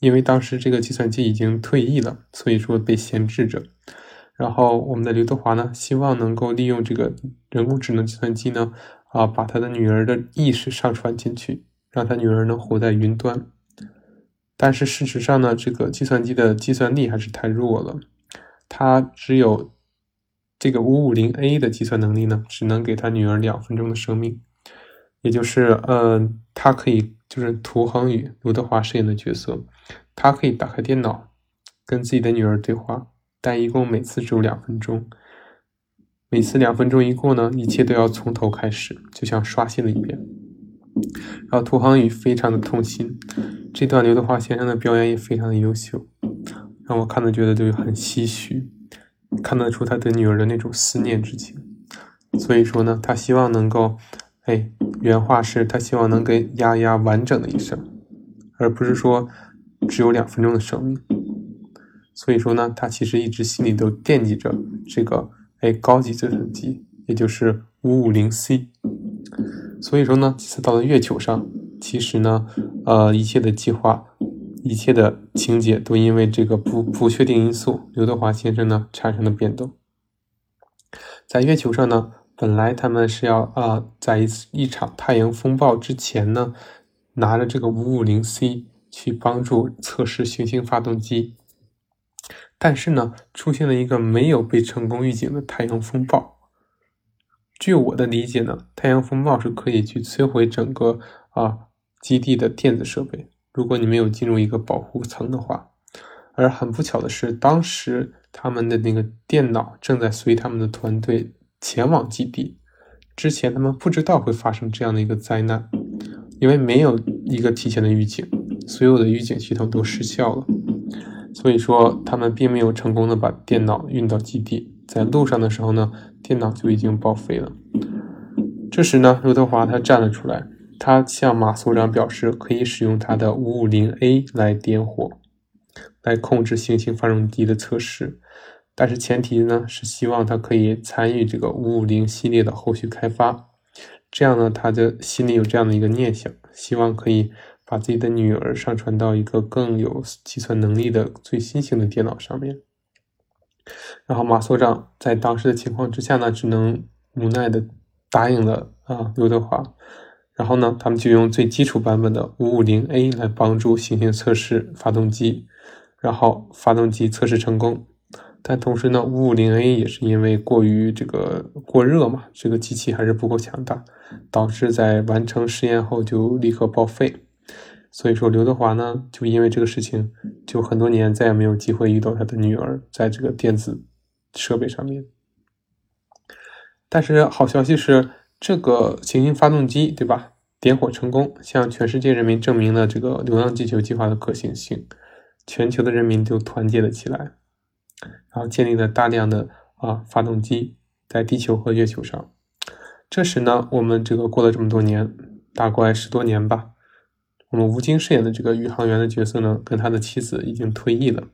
[0.00, 3.62] 因为当时这个计算机已经退役了，所以说被闲置着。
[4.36, 7.14] 然后我们的刘德华呢，希望能够利用这个
[7.50, 8.72] 人工智能计算机呢，
[9.12, 13.46] 啊，把他的女儿的意识上传进去，让他女儿能活在云端。
[14.56, 17.98] 但是事实上呢，这个计算机的计算力还是太弱了，
[18.68, 19.72] 它只有
[20.58, 24.40] 这个五五零 A 的计算能力呢，只能给他女儿两分钟的生命。
[25.22, 29.64] 也就是，嗯，他可以就是涂恒宇刘德华饰演的角色，
[30.14, 31.28] 他可以打开电脑
[31.86, 33.06] 跟自己的女儿对话，
[33.44, 35.04] 但一共每次只有两分钟。
[36.30, 40.18] 每次两分钟一过呢，一切都要从头开始，就像刷新了一遍。
[41.50, 43.18] 然后涂航宇非常的痛心，
[43.74, 46.06] 这段刘德华先生的表演也非常的优秀，
[46.88, 48.70] 让我看的觉得就很唏嘘，
[49.42, 51.54] 看得出他对女儿的那种思念之情。
[52.38, 53.98] 所以说呢，他希望能够。
[54.46, 57.82] 哎，原话是他希望能给丫丫完整的一生，
[58.58, 59.26] 而不是说
[59.88, 61.00] 只有两分钟的生命。
[62.14, 64.54] 所以说呢，他其实一直心里都惦记着
[64.88, 68.68] 这个哎高级计算机，也就是五五零 C。
[69.82, 71.46] 所以说呢，这次到了月球上，
[71.80, 72.46] 其实呢，
[72.86, 74.04] 呃，一切的计划、
[74.62, 79.72] 一切的情节都因为这个不不确定因素，刘德华先生呢产生了变动。
[81.26, 82.12] 在月球上呢。
[82.36, 86.52] 本来他们是要啊，在一次一场太阳风暴之前呢，
[87.12, 91.36] 拿着这个五五零 C 去帮助测试行星发动机，
[92.58, 96.38] 但是呢，出现了一个没有被成功预警的太阳风暴。
[97.58, 100.98] 据我的理解呢，太阳风暴是可以去摧毁整个
[101.30, 101.68] 啊
[102.02, 105.70] 基地的电子设备，如果你没有进入一个保护层的话。
[106.36, 111.34] 而很不巧的是，当时他们的那个电脑正在随他们的团队。
[111.60, 112.58] 前往基地
[113.16, 115.70] 之前，他们不知道会发生这样的一个灾难，
[116.38, 118.28] 因为没有一个提前的预警，
[118.66, 120.46] 所有的预警系统都失效了。
[121.34, 124.72] 所以说，他们并没有成功的把电脑运到基地。
[124.86, 125.90] 在路上的时候呢，
[126.22, 127.50] 电脑就已经报废了。
[128.70, 130.46] 这时呢，刘德华他站了出来，
[130.78, 135.10] 他向马所长表示可以使用他的五五零 A 来点火，
[136.02, 138.20] 来控制行星发动机的测试。
[138.76, 143.48] 但是前提呢是希望他可以参与这个五五零系列的后续开发，
[144.10, 147.30] 这样呢他的心里有这样的一个念想，希望可以
[147.66, 152.60] 把自己的女儿上传到一个更有计算能力的最新型的电脑上面。
[154.06, 157.64] 然后马所长在当时的情况之下呢，只能无奈的
[158.10, 159.62] 答应了啊刘德华。
[160.34, 165.46] 然后呢，他们就用最基础版本的五五零 A 来帮助行星测试发动机，
[166.00, 167.86] 然后发动机测试成功。
[168.42, 173.84] 但同时呢，五五零 A 也是因为过于这个过热嘛，这个机器还是不够强大，
[174.30, 177.23] 导致在完成实验后就立刻报废。
[177.96, 180.10] 所以说，刘德华呢，就因为这个事情，
[180.44, 183.84] 就很多年再也没有机会遇到他的女儿在这个电子
[184.34, 185.04] 设备上面。
[186.88, 190.32] 但是好消息是，这个行星发动机，对吧？
[190.60, 194.88] 点火成功，向全世界人民证明了这个流浪地球计划的可行性，
[195.46, 197.36] 全球的人民就团结了起来。
[198.00, 200.76] 然后建立了大量的啊发动机
[201.06, 202.32] 在地球和月球上。
[203.08, 205.16] 这时呢，我们这个过了这么多年，
[205.54, 206.70] 大概十多年吧，
[207.54, 211.28] 我们吴京饰演的这个宇航员的角色呢，跟他的妻子已经退役了。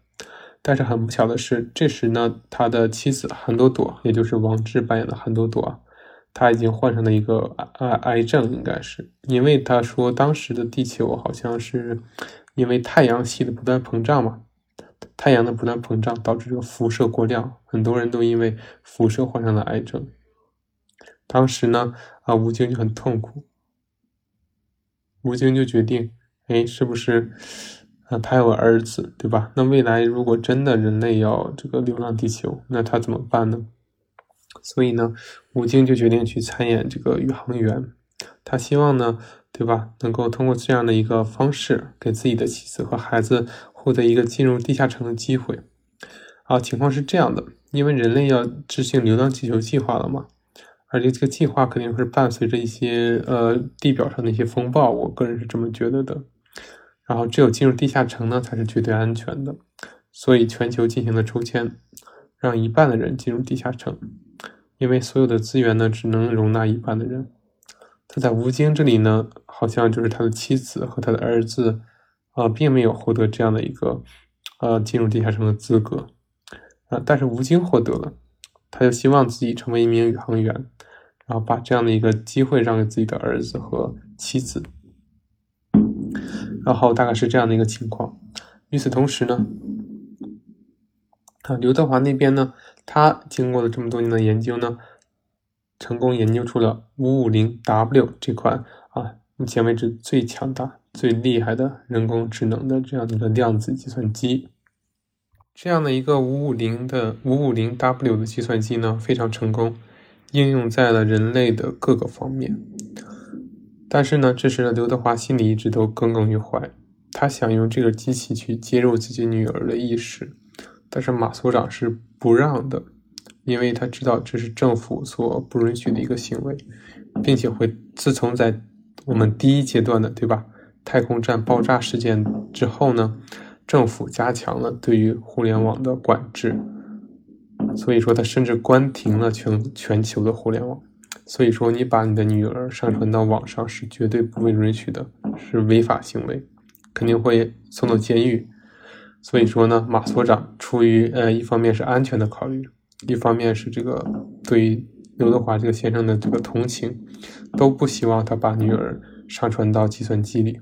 [0.61, 5.83] 但是很不巧的是，这时呢，他的妻子韩朵朵，也就是王志扮演的韩朵朵，
[6.35, 12.02] 他已经患上了一个癌癌症，应该是因为他说当时的地球好像是
[12.54, 14.42] 因为太阳系的不断膨胀嘛。
[15.16, 20.06] 太阳的不断膨胀导致这个辐射过量，很多人都因为辐射患上了癌症。
[21.26, 23.44] 当时呢，啊，吴京就很痛苦。
[25.22, 26.11] 吴京就决定，
[26.46, 27.30] 哎，是不是，
[28.04, 29.52] 啊，他有个儿子，对吧？
[29.54, 33.66] 那未来如果真的人类要这个流浪地球，那他怎么办呢？
[34.62, 35.14] 所以呢，
[35.52, 37.92] 吴京就决定去参演这个宇航员。
[38.44, 39.18] 他希望呢，
[39.52, 39.90] 对吧？
[40.00, 45.61] 能够通过这样的一个方式，给自己的妻子和孩子获得一个进入地下城的机会。
[46.44, 50.26] 啊，情况是这样的，因为人类要执行流浪地球计划了嘛。
[50.92, 56.24] 而且这个计划肯定是伴随着一些呃地表上的一些风暴，我个人是这么觉得的。
[57.07, 59.57] 然后只有进入地下城呢，才是绝对安全的。
[60.12, 61.76] 所以全球进行了抽签，
[62.37, 63.98] 让一半的人进入地下城，
[64.79, 67.31] 因为所有的资源呢只能容纳一半的人。
[68.09, 71.81] 他在吴京这里呢，好像就是他的妻子和他的儿子
[72.33, 74.03] 啊，并没有获得这样的一个
[74.59, 76.09] 呃进入地下城的资格
[76.88, 78.12] 啊，但是吴京获得了。
[78.72, 80.66] 他就希望自己成为一名宇航员，
[81.30, 84.64] 然后把这样的一个机会让给自己的儿子和妻子，
[86.64, 88.18] 然后大概是这样的一个情况。
[88.70, 89.46] 与此同时呢，
[91.42, 92.52] 啊，刘德华那边呢，
[92.84, 94.78] 他经过了这么多年的研究呢，
[95.78, 104.48] 成功研究出了五五零 W 这款啊，目前为止最强大、最厉害的人工智能的这样的一个量子计算机。
[105.54, 109.76] 这样的一个五五零的五五零 W 的计算机呢，非常成功，
[110.32, 112.58] 应用在了人类的各个方面。
[113.88, 116.70] 但是呢，这时呢，刘德华心里一直都耿耿于怀，
[117.12, 120.32] 他想用这个机器去接入自己女儿的意识，
[120.88, 122.82] 但是马所长是不让的，
[123.44, 126.56] 因为他知道这是政府所不允许的一个行为，
[127.22, 128.60] 并且会自从在
[129.06, 130.46] 我们第一阶段的对吧，
[130.84, 133.18] 太空站爆炸事件之后呢。
[133.66, 136.58] 政府加强了对于互联网的管制，
[137.76, 140.80] 所以说他甚至关停了全全球的互联网。
[141.26, 145.06] 所以说，你把你的女儿上传到网上是绝对不会允许的，
[145.37, 146.44] 是违法行为，
[146.92, 148.48] 肯定会送到监狱。
[149.22, 152.68] 所以说呢，马所长出于呃一方面是安全的考虑，
[153.06, 154.04] 一方面是这个
[154.42, 156.98] 对于刘德华这个先生的这个同情，
[157.56, 160.61] 都不希望他把女儿上传到计算机里。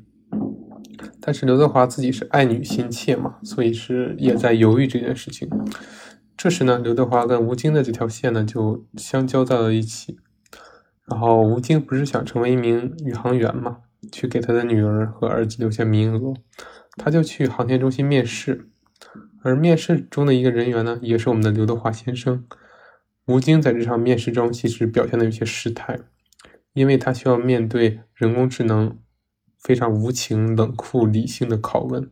[1.20, 5.48] 但是刘德华自己是爱女心切嘛，所以是也在犹豫这件事情。
[6.38, 10.20] 这时呢，刘德华跟吴京的这条线呢就相交在了一起。
[11.04, 13.78] 然后吴京不是想成为一名宇航员嘛，
[14.12, 16.34] 去给他的女儿和儿子留下名额，
[16.96, 18.70] 他就去航天中心面试。
[19.42, 22.46] 而面试中的一个人员呢，也是我们的刘德华先生。
[23.26, 25.98] 吴京在这场面试中其实表现的有些失态，
[26.72, 28.96] 因为他需要面对人工智能。
[29.60, 32.08] 非常无情、冷酷、理性的拷问。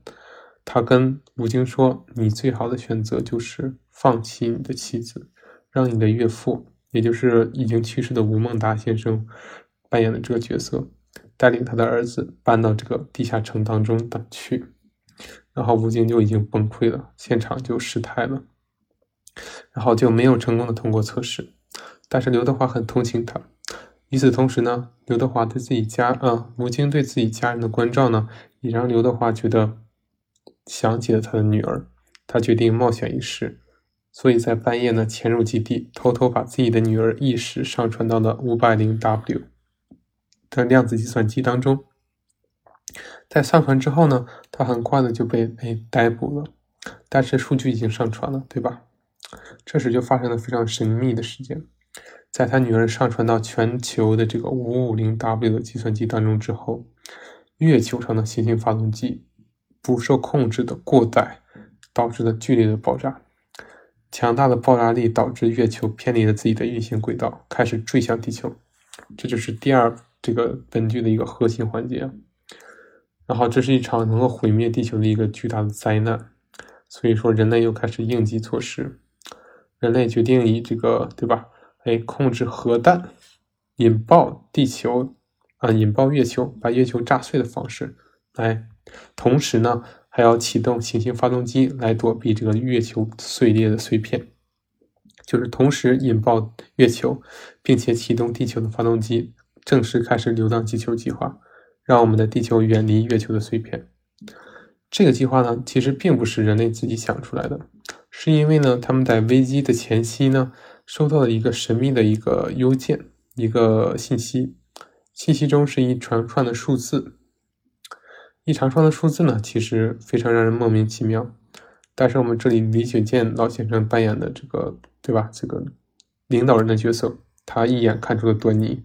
[0.64, 5.30] 他跟吴京说：“你最好的选择就是放弃你的妻子，
[5.70, 9.26] 让你的岳父，也就是已经去世的吴孟达先生
[9.88, 10.86] 扮演的这个角色，
[11.38, 14.66] 带领他的儿子搬到这个地下城当中的去。”
[15.54, 18.44] 然后吴京就已经崩溃了，现场就失态了，
[19.72, 21.54] 然后就没有成功的通过测试。
[22.10, 23.40] 但是刘德华很同情他。
[24.10, 28.28] 与此同时呢，刘德华对自己家啊，吴京对自己家人的关照呢，
[28.60, 29.78] 也让刘德华觉得
[30.66, 31.86] 想起了他的女儿。
[32.26, 33.60] 他决定冒险一试，
[34.18, 39.42] 所以在半夜呢，潜入基地，偷偷把自己的女儿意识上传到了五百零 W
[40.48, 41.84] 的量子计算机当中。
[43.28, 46.46] 在上传之后呢，他很快的就被被逮捕了，
[47.10, 48.84] 但是数据已经上传了，对吧？
[49.66, 51.66] 这时就发生了非常神秘的事件。
[52.30, 56.86] 在他女儿上传到全球的这个五五零 W 的计算机当中之后，
[57.58, 59.26] 月球上的行星发动机
[59.82, 61.40] 不受控制的过载，
[61.92, 63.20] 导致了剧烈的爆炸。
[64.16, 68.56] 强大的爆炸力导致月球偏离了自己的运行轨道，开始坠向地球。
[69.14, 72.10] 这就是第二这个本剧的一个核心环节。
[73.26, 76.30] 然后，这是一场能够毁灭地球的一个巨大的灾难。
[76.88, 78.98] 所以说，人类又开始应急措施。
[79.78, 81.48] 人类决定以这个，对吧？
[81.84, 83.10] 哎，控制核弹
[83.76, 85.14] 引爆地球
[85.58, 87.94] 啊，引爆月球，把月球炸碎的方式
[88.32, 88.66] 来，
[89.14, 89.82] 同时呢，
[90.16, 94.28] 还要启动行星发动机来躲避这个月球碎裂的碎片，
[95.26, 97.20] 就是同时引爆月球，
[97.62, 101.38] 并且启动地球的发动机，正式开始流浪地球计划，
[101.84, 103.90] 让我们的地球远离月球的碎片。
[104.90, 107.68] 这个计划呢，其实并不是人类自己想出来的，
[108.08, 110.52] 是因为呢，他们在危机的前夕呢。
[110.86, 114.54] 收到了一个神秘的一个邮件，一个信息，
[115.12, 117.15] 信息中是一长串的数字，
[118.46, 121.28] 一长串的数字呢，其实非常让人莫名其妙。
[121.96, 125.28] 但是我们这里李雪健老先生扮演的这个，对吧？
[125.32, 125.64] 这个
[126.28, 128.84] 领导人的角色，他一眼看出了端倪，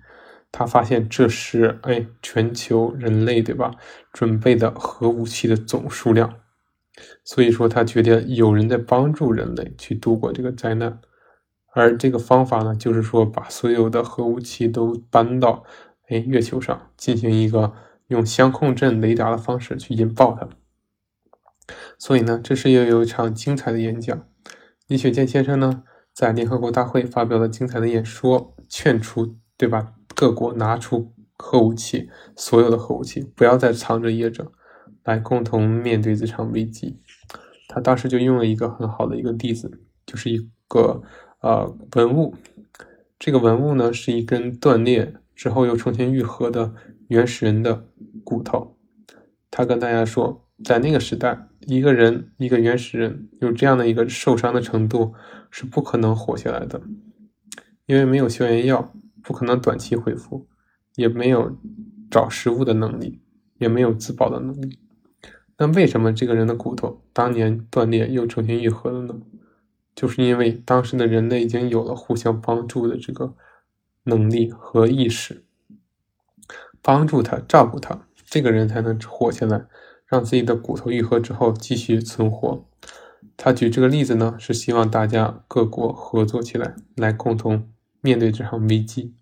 [0.52, 3.76] 他发现这是哎全球人类对吧
[4.12, 6.34] 准备的核武器的总数量，
[7.24, 11.00] 所以说他觉得有人在帮助人类去度过这个灾难，
[11.76, 15.64] 而这个方法呢，就是说把所有的核武器都搬到
[16.08, 17.72] 哎月球上，进行一个
[18.12, 20.48] 用相控阵雷达的方式去引爆它。
[21.98, 24.28] 所以呢，这是又有一场精彩的演讲。
[24.88, 25.84] 李雪健先生呢，
[26.14, 29.94] 在联合国大会发表了精彩的演说，劝出对吧？
[30.14, 34.52] 各国拿出核武器，所有的核武器，不要再藏着掖着，
[35.04, 37.00] 来共同面对这场危机。
[37.70, 41.02] 他当时就用了一个很好的一个例子，就是一个
[41.40, 42.36] 呃文物。
[43.18, 46.74] 这个文物呢，是一根断裂之后又重新愈合的
[47.12, 47.90] 原始人的
[48.24, 48.78] 骨头。
[49.50, 51.50] 他跟大家说，在那个时代。
[51.68, 55.14] 一个人，一个原始人，有这样的一个受伤的程度，
[55.52, 56.82] 是不可能活下来的，
[57.86, 58.92] 因为没有消炎药，
[59.22, 60.48] 不可能短期恢复，
[60.96, 61.56] 也没有
[62.10, 63.22] 找食物的能力，
[63.60, 64.80] 也没有自保的能力。
[65.60, 69.22] 那为什么这个人的骨头当年断裂又重新愈合了呢？
[69.94, 73.36] 就是因为当时的人类已经有了互相帮助的这个
[74.06, 75.46] 能力和意识，
[76.82, 79.66] 帮助他，照顾他，这个人才能活下来。
[80.06, 82.66] 让自己的骨头愈合之后继续存活。
[83.38, 87.70] 他举这个例子呢，是希望大家各国合作起来，来共同
[88.02, 89.16] 面对这场危机。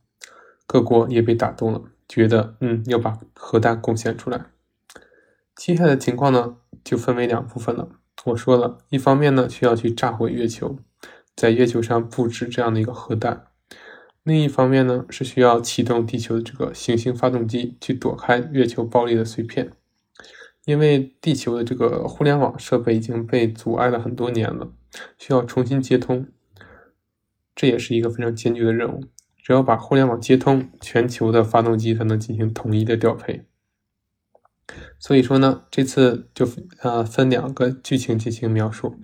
[0.66, 4.48] 各国也被打动了，觉得嗯要把核弹贡献出来。
[5.56, 7.90] 接下来的情况呢，就分为两部分了。
[8.26, 10.80] 我说了一方面呢，需要去炸毁月球，
[11.36, 13.44] 在月球上布置这样的一个核弹；
[14.24, 19.72] 另一方面呢，是需要启动地球的这个行星发动机，去躲开月球爆裂的碎片。
[20.66, 24.72] 因为地球的这个互联网设备已经被阻碍了很多年了，
[25.18, 26.28] 需要重新接通，
[27.56, 29.06] 这也是一个非常艰巨的任务。
[29.38, 33.46] 只要把互联网接通，全球的发动机才能进行统一的调配。
[35.00, 36.48] 所以说呢，这次就
[36.84, 39.00] 呃分两个剧情进行描述。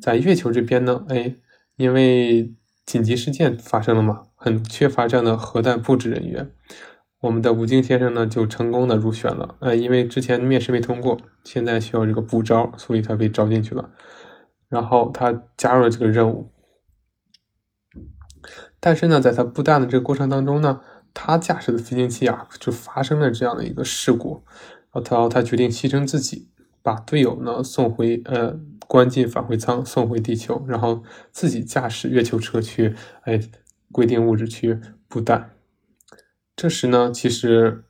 [0.00, 1.36] 在月球这边呢，哎，
[1.76, 2.54] 因为
[2.86, 6.50] 紧急事件发生了嘛，很缺乏这样的核弹布置人员。
[7.20, 9.56] 我们的吴京先生呢，就成功的入选了。
[9.60, 13.90] 呃，因为之前面试没通过，现在需要这个补招，所以他被招进去了。
[14.70, 16.50] 然后他加入了这个任务。
[18.80, 20.80] 但是呢，在他布弹的这个过程当中呢，
[21.12, 24.42] 他驾驶的飞行器啊，就发生了这样的一个事故。
[24.94, 26.48] 然后他决定牺牲自己，
[26.82, 33.38] 把队友呢送回呃关进返回舱，送回地球，然后自己驾驶月球车去哎
[33.92, 34.78] 规定物质区
[35.08, 35.56] 布弹。
[36.56, 37.84] 这时呢，其实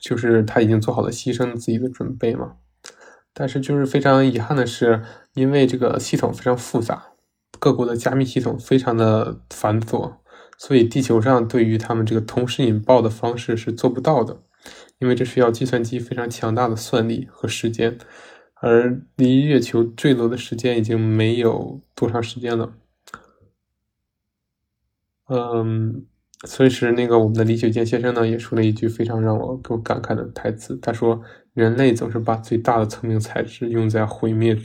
[0.00, 2.56] 就是他已经做好了牺牲自己的准备嘛。
[3.34, 5.02] 但是就是非常遗憾的是，
[5.34, 7.12] 因为这个系统非常复杂，
[7.58, 10.16] 各国的加密系统非常的繁琐，
[10.58, 14.42] 所以地球上对于他们这个同时引爆的方式是做不到的，
[14.98, 17.96] 因为这需要计算机非常强大的算力和时间，
[18.56, 22.74] 而离月球坠落的时间已经没有多长时间了。
[25.32, 26.06] 嗯。
[26.44, 30.76] 所以是那个我们的李雪健先生呢，也说了一句非常让我给我感慨的台词。
[30.78, 31.22] 他说
[31.54, 34.58] ：“人类总是把最大的聪明才智用在毁灭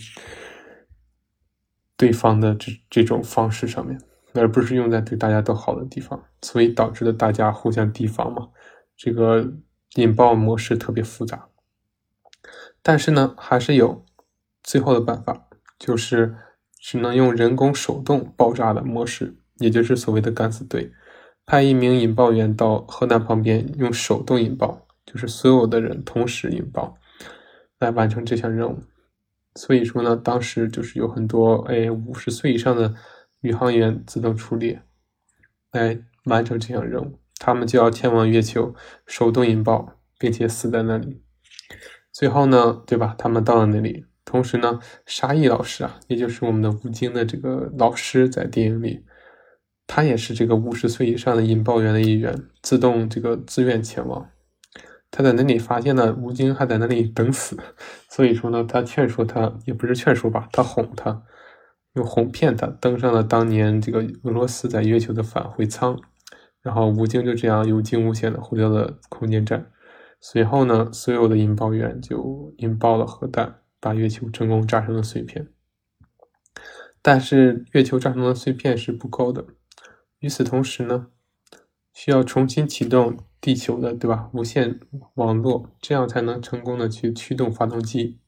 [1.96, 4.02] 对方的这这种方式上面，
[4.34, 8.48] 而不是用在对大家都好的地方，所以导致了大家互相提防嘛。
[8.96, 9.54] 这个
[9.98, 11.48] 引爆模式特别复杂，
[12.82, 14.04] 但是呢，还是有
[14.64, 15.48] 最后的办法，
[15.78, 16.36] 就是
[16.80, 20.92] 只能用人工手动爆炸的模式，也就是所谓的敢死队。”
[21.46, 26.98] 派一名引爆员到核弹旁边，用手动引爆，就是所有的人同时引爆，
[27.80, 28.80] 来完成这项任务。
[29.56, 32.94] 所以说呢，当时就是有很多哎五十岁以上的
[33.40, 34.82] 宇航员自动出列，
[35.72, 37.18] 来完成这项任务。
[37.40, 41.22] 他们就要前往月球，手动引爆，并且死在那里。
[42.12, 43.16] 最后呢，对吧？
[43.18, 49.06] 他们到了那里，同时呢，沙溢老师啊，也就是我们的吴京的这个老师，在电影里。
[49.88, 54.30] 他也是这个五十岁以上的引爆员的一员，自动这个自愿前往。
[55.10, 57.58] 他在那里发现了吴京还在那里等死，
[58.10, 61.24] 所以说呢，他劝说他，也不是劝说吧，他哄他，
[61.94, 65.98] 用哄骗他登上了当年这个俄罗斯在月球的返回舱，
[66.62, 69.72] 然后吴京就这样有惊无险的回到了空间站。
[70.20, 75.48] 随后呢，所有的引爆员就引爆了核弹，把月球成功炸成了碎片。
[77.02, 79.46] 但是月球炸成的碎片是不够的。
[80.20, 81.08] 与此同时呢，
[81.94, 84.30] 需要重新启动地球的，对吧？
[84.34, 84.80] 无线
[85.16, 88.20] 网络，这样才能成功的去驱动发动机。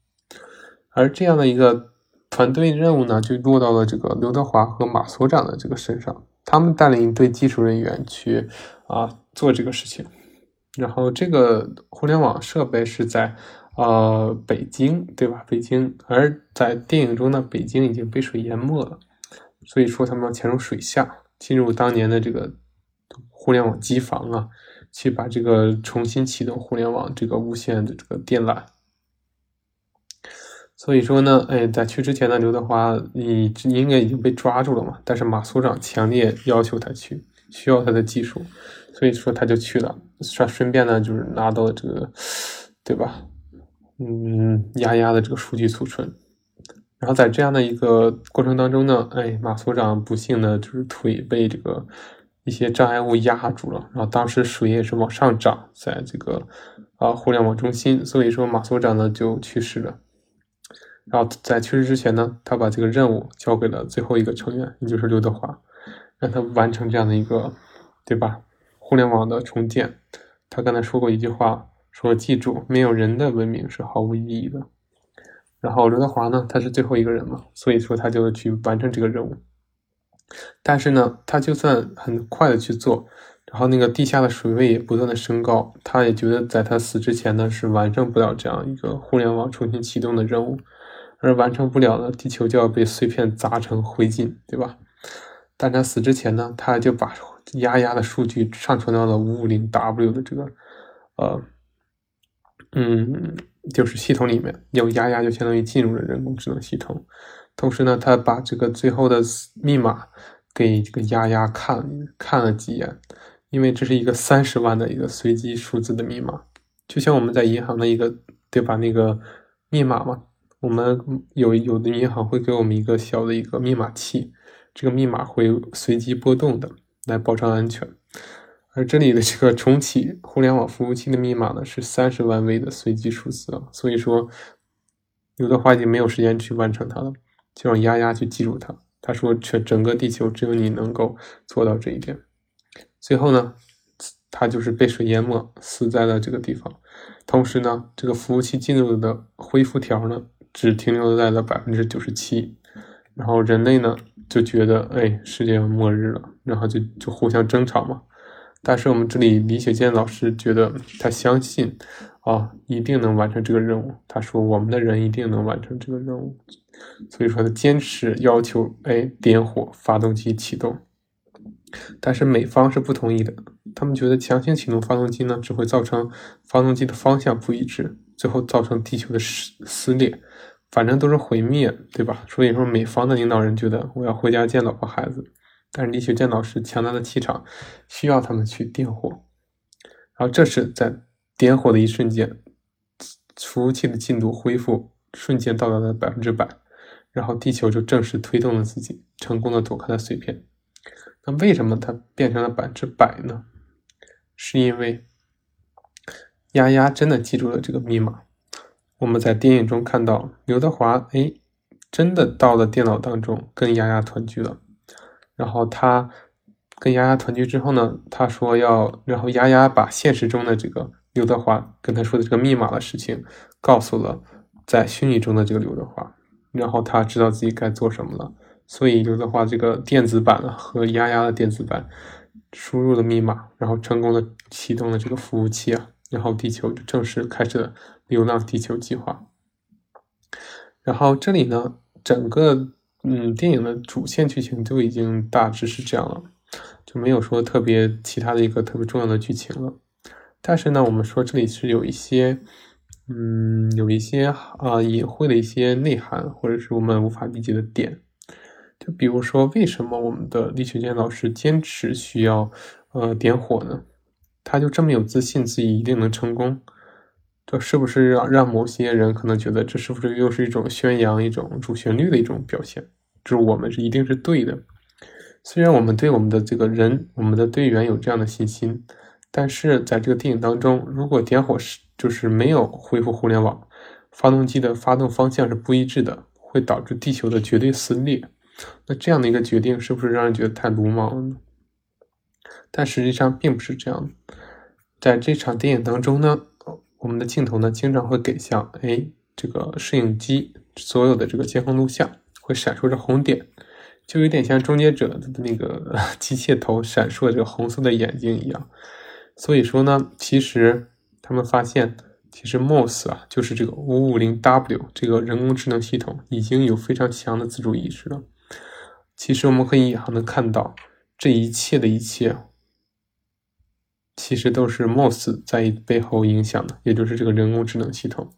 [0.90, 1.92] 而这样的一个
[2.28, 8.48] 团队任务呢就落到了这个刘德华和马所长的这个身上，他们带领一队技术人员去
[8.86, 10.06] 啊做这个事情。
[10.78, 13.34] 然后这个互联网设备是在
[13.76, 15.44] 呃北京，对吧？
[15.48, 19.00] 北京，而在电影中呢，北京已经被水淹没了，
[19.64, 22.52] 所以说他们要潜入水下，进入当年的这个
[23.28, 24.48] 互联网机房啊，
[24.92, 28.62] 去把这个重新启动互联网这个无线的这个电缆。
[30.76, 38.40] 所以说呢，哎，在去之前呢，刘德华你应该已经被抓住了嘛，但是马所长强烈要求他去，需要他的技术，
[38.94, 42.12] 所以说他就去了，顺顺便呢就是拿到了这个，
[42.84, 43.26] 对吧？
[43.98, 46.14] 嗯，丫丫的这个数据储存。
[47.00, 51.86] 然后在这样的一个过程当中呢，哎，马所长不幸的就是腿被这个
[52.44, 56.46] 一些障碍物压住了，然后当时水也是往上涨，在这个
[56.96, 59.98] 啊互联网中心，所以说马所长呢就去世了。
[61.06, 65.58] 然后在去世之前呢，他把这个任务交给了最后一个成员，也就是刘德华，
[66.18, 67.52] 让他完成这样的一个，
[68.04, 68.42] 对吧？
[68.78, 69.98] 互联网的重建。
[70.50, 74.66] 他刚才说过一句话，说记住，没有人的文明是毫无意义的。
[75.60, 79.36] 然后刘德华呢，他是最后一个人嘛，所以说他就去完成这个任务。
[80.62, 83.06] 但是呢，他就算很快的去做，
[83.50, 90.58] 然后那个地下的水位也不断的升高，他也觉得在他死之前呢，是完成不了这样一个互联网重新启动的任务。
[91.22, 94.78] 而完成不了呢，地球就要被碎片砸成灰烬，对吧？
[95.58, 97.12] 但他死之前呢，他就把
[97.52, 100.46] 丫丫的数据上传到了五五零 W 的这个，
[101.16, 101.42] 呃，
[102.72, 103.36] 嗯，
[103.70, 107.04] 就是系统里面，有丫丫就相当于进入了人工智能系统。
[107.56, 109.20] 同时呢，他把这个最后的
[109.54, 110.06] 密码
[110.54, 112.98] 给这个丫丫看看了几眼，
[113.50, 116.42] 因为这是一个三十万的一个随机数字的密码，
[116.86, 118.14] 就像我们在银行的一个，
[118.50, 118.76] 对吧？
[118.76, 119.18] 那个
[119.68, 120.24] 密码嘛。
[120.60, 121.00] 我们
[121.32, 124.30] 有有的银行会给我们一个小的一个密码器，
[124.74, 126.68] 这个密码会随机波动的，
[127.06, 127.88] 来保障安全。
[128.72, 134.28] 而这里的这个重启互联网服务器的密码呢，是三十万位的随机数字啊，所以说
[135.36, 137.12] 刘德华已经没有时间去完成它了，
[137.54, 138.74] 就让丫丫去记住它。
[139.00, 141.16] 他说，全整个地球只有你能够
[141.46, 142.20] 做到这一点。
[143.00, 143.54] 最后呢，
[144.30, 146.72] 他就是被水淹没，死在了这个地方。
[147.26, 150.26] 同时呢，这个服务器进入的恢复条呢。
[150.52, 152.58] 只停留在了百分之九十七，
[153.14, 153.96] 然后人类呢
[154.28, 158.02] 就觉得，哎，世界末日了，然后就就互相争吵嘛。
[158.62, 161.76] 但是我们这里李雪健老师觉得他相信，
[162.20, 163.94] 啊，一定能完成这个任务。
[164.06, 166.36] 他说我们的人一定能完成这个任务，
[167.08, 170.78] 所以说他坚持要求，哎，点火发动机启动。
[172.00, 173.32] 但是美方是不同意的，
[173.74, 176.10] 他们觉得强行启动发动机呢，只会造成
[176.44, 177.96] 发动机的方向不一致。
[178.16, 180.20] 最后造成地球的撕撕裂，
[180.70, 182.22] 反正都是毁灭，对吧？
[182.28, 185.24] 所以说，美方的领导人觉得我要回家见老婆孩子，
[185.72, 187.44] 但是李雪健老师强大的气场
[187.88, 189.08] 需要他们去点火。
[190.16, 191.02] 然后这是在
[191.38, 192.42] 点火的一瞬间，
[193.36, 196.48] 服务器的进度恢复瞬间到达了百分之百，
[197.10, 200.44] 然后地球就正式推动了自己，成功的躲开了碎片。
[201.24, 203.44] 那为什么它变成了百分之百呢？
[204.36, 205.06] 是因为。
[206.54, 208.22] 丫丫真的记住了这个密码。
[208.98, 211.32] 我们在电影中看到刘德华，哎，
[211.92, 214.60] 真的到了电脑当中跟丫丫团聚了。
[215.40, 216.10] 然后他
[216.78, 223.24] 跟丫丫团聚之后呢，他说要，然后丫丫把现实中的这个刘德华跟他说的这个密码的事情
[223.62, 224.20] 告诉了
[224.66, 226.14] 在虚拟中的这个刘德华，
[226.52, 228.34] 然后他知道自己该做什么了。
[228.66, 231.88] 所以刘德华这个电子版和丫丫的电子版
[232.52, 235.88] 输入了密码，然后成功的启动了这个服务器啊。
[236.10, 237.72] 然后地球就正式开始了
[238.08, 239.24] 流浪地球计划。
[240.82, 242.68] 然后这里呢，整个
[243.02, 246.22] 嗯电影的主线剧情就已经大致是这样了，
[246.84, 249.74] 就没有说特别其他的一个特别重要的剧情了。
[250.42, 252.38] 但是呢，我们说这里是有一些
[253.08, 254.26] 嗯有一些
[254.58, 258.00] 啊隐晦的一些内涵，或者是我们无法理解的点。
[258.78, 262.50] 就比如说，为什么我们的李雪健老师坚持需要
[262.92, 263.82] 呃点火呢？
[264.42, 266.60] 他就这么有自信，自己一定能成功，
[267.50, 272.88] 这是不是让让某些人可能觉得这是不是又是一种宣扬一种主旋律的一种表现？
[273.24, 274.56] 就是我们是一定是对的。
[275.42, 278.84] 虽然我们对我们的这个人、我们的队员有这样的信心，
[279.32, 283.66] 但是在这个电影当中，如果点火是就是没有恢复互联网，
[284.12, 288.22] 发动机的发动方向是不一致的，会导致地球的绝对撕裂。
[288.86, 291.36] 那这样的一个决定，是不是让人觉得太鲁莽了呢？
[292.70, 294.08] 但实际上并不是这样，
[295.00, 296.42] 在这场电影当中呢，
[297.00, 303.46] 我们的镜头呢经常会给向哎这个摄影机所有的这个监控录像，会闪烁着红点，
[304.06, 308.68] 就有点像终结者的那个 机械头闪烁着红色的眼睛一样。
[309.36, 310.88] 所以说呢，其实
[311.22, 311.96] 他们发现，
[312.30, 318.22] 其实 MOS 啊，就是这个 550W 这个人工智能系统已经有非常强的自主意识了。
[319.16, 320.74] 其实我们可以还能看到，
[321.16, 322.36] 这一切的一切，
[324.22, 328.30] 其实都是 MOS 在背后影响的，也就是这个人工智能系统。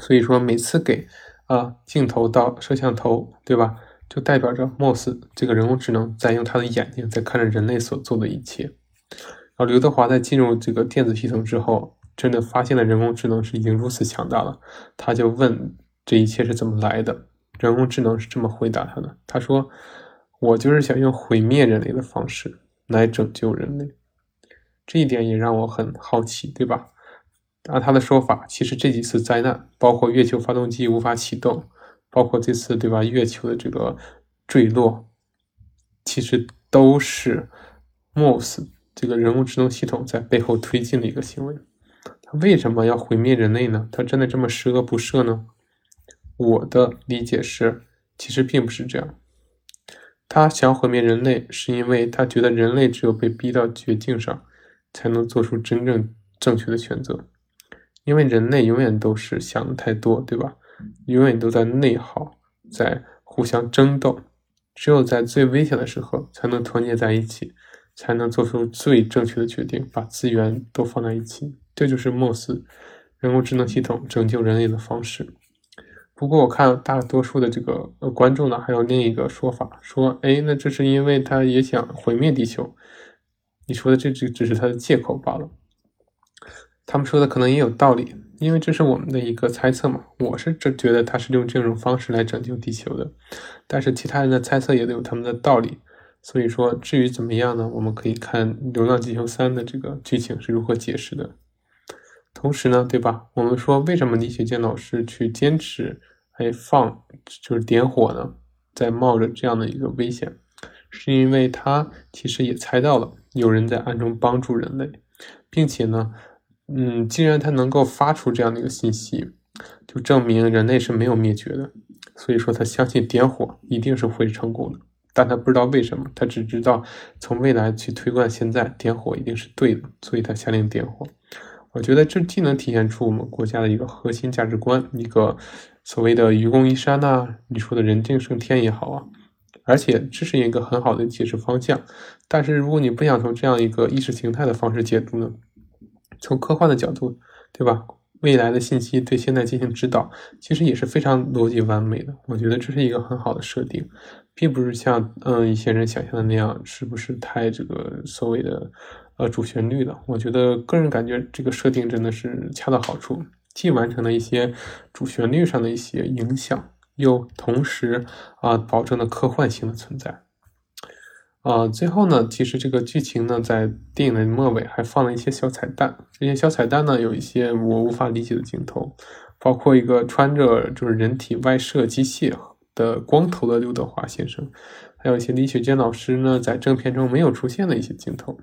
[0.00, 1.06] 所以说，每次给
[1.44, 3.76] 啊镜头到摄像头，对吧？
[4.08, 8.62] 就代表着 MOS 这个人工智能在用他的眼睛在看着人类所做的一切。
[9.56, 14.60] 然后刘德华在进入这个电子系统之后，真的发现了人工智能是已经如此强大了。
[14.96, 15.76] 他就问
[16.06, 17.26] 这一切是怎么来的？
[17.60, 19.68] 人工智能是这么回答他的：“他说，
[20.40, 23.94] 我就是想用毁灭人类的方式来拯救人类。”
[24.88, 26.88] 这一点也让我很好奇，对吧？
[27.68, 31.68] 按他的说法，其实这几次灾难，包括月球发动机无法启动，
[32.08, 33.98] 包括这次对吧月球的这个
[34.46, 35.06] 坠落，
[36.06, 37.50] 其实都是
[38.14, 41.54] MOSS 这个人工智能系统在背后推进的一个行为。
[42.22, 43.90] 他为什么要毁灭人类呢？
[43.92, 45.44] 他真的这么十恶不赦呢？
[46.38, 47.82] 我的理解是，
[48.16, 49.14] 其实并不是这样。
[50.26, 54.44] 他想毁灭人类，是因为他觉得人类只有被逼到绝境上，
[54.92, 57.26] 才能做出真正正确的选择。
[58.04, 60.56] 因为人类永远都是想的太多，对吧？
[61.06, 62.38] 永远都在内耗，
[62.70, 64.20] 在互相争斗。
[64.74, 67.52] 只有在最危险的时候，才能团结在一起，
[67.94, 71.58] 才能做出最正确的决定，把资源都放在一起。
[71.74, 72.64] 这就是莫斯
[73.18, 75.34] 人工智能系统拯救人类的方式。
[76.14, 82.74] 不过，我看大多数的这个观众呢，还有另一个说法，说，哎，那这是因为他也想毁灭地球。
[83.68, 85.48] 你说的这只只是他的借口罢了。
[86.86, 90.06] 他们说的可能也有道理，因为这是我们的一个猜测嘛。
[90.18, 93.12] 我是这觉得他是用这种方式来拯救地球的，
[93.66, 95.78] 但是其他人的猜测也都有他们的道理。
[96.20, 97.68] 所以说，至于怎么样呢？
[97.68, 101.36] 我们可以看《流浪地球三》的这个剧情是如何解释的。
[102.34, 103.26] 同时呢，对吧？
[103.34, 106.00] 我们说为什么李雪健老师去坚持
[106.30, 108.34] 还放就是点火呢？
[108.74, 110.38] 在冒着这样的一个危险，
[110.90, 114.90] 是因为他其实也猜到了有人在暗中帮助人类，
[115.50, 116.14] 并且呢。
[116.70, 119.30] 嗯，既然他能够发出这样的一个信息，
[119.86, 121.72] 就证明人类是没有灭绝的。
[122.14, 124.78] 所以说，他相信点火一定是会成功的。
[125.14, 126.84] 但他不知道为什么，他只知道
[127.18, 131.06] 从未来去推断现在点火一定是对的，所以他下令点火。
[131.72, 135.38] 我觉得这既能体现出我们国家的一个核心价值观，一个
[135.84, 139.04] 所谓的愚公移山呐，你说的人定胜天也好啊，
[139.68, 141.80] 而且这是一个很好的解释方向。
[142.26, 145.30] 但是如果你不想从这样一个意识形态的方式解读呢？
[146.20, 147.20] 从科幻的角度，
[147.52, 147.86] 对吧？
[148.22, 150.10] 未来的信息对现在进行指导，
[150.40, 152.12] 其实也是非常逻辑完美的。
[152.26, 153.88] 我觉得这是一个很好的设定，
[154.34, 158.68] 并不是像嗯一些人想象的那样，是不是太这个所谓的
[159.18, 159.96] 呃主旋律了？
[160.06, 163.22] 我觉得个人感觉这个设定真的是恰到好处，
[163.54, 164.52] 既完成了一些
[164.92, 168.04] 主旋律上的一些影响，又同时
[168.42, 170.22] 啊保证了科幻性的存在。
[171.42, 175.96] 啊，最后呢，其实这个剧情呢，在电影的末尾还放了一些小彩蛋。
[176.12, 178.94] 这些小彩蛋呢，有一些我无法理解的镜头，
[179.38, 182.36] 包括一个穿着就是人体外设机械
[182.74, 184.50] 的光头的刘德华先生，
[184.98, 188.36] 还有一些李雪健老师呢在正片中没有出现的一些镜头。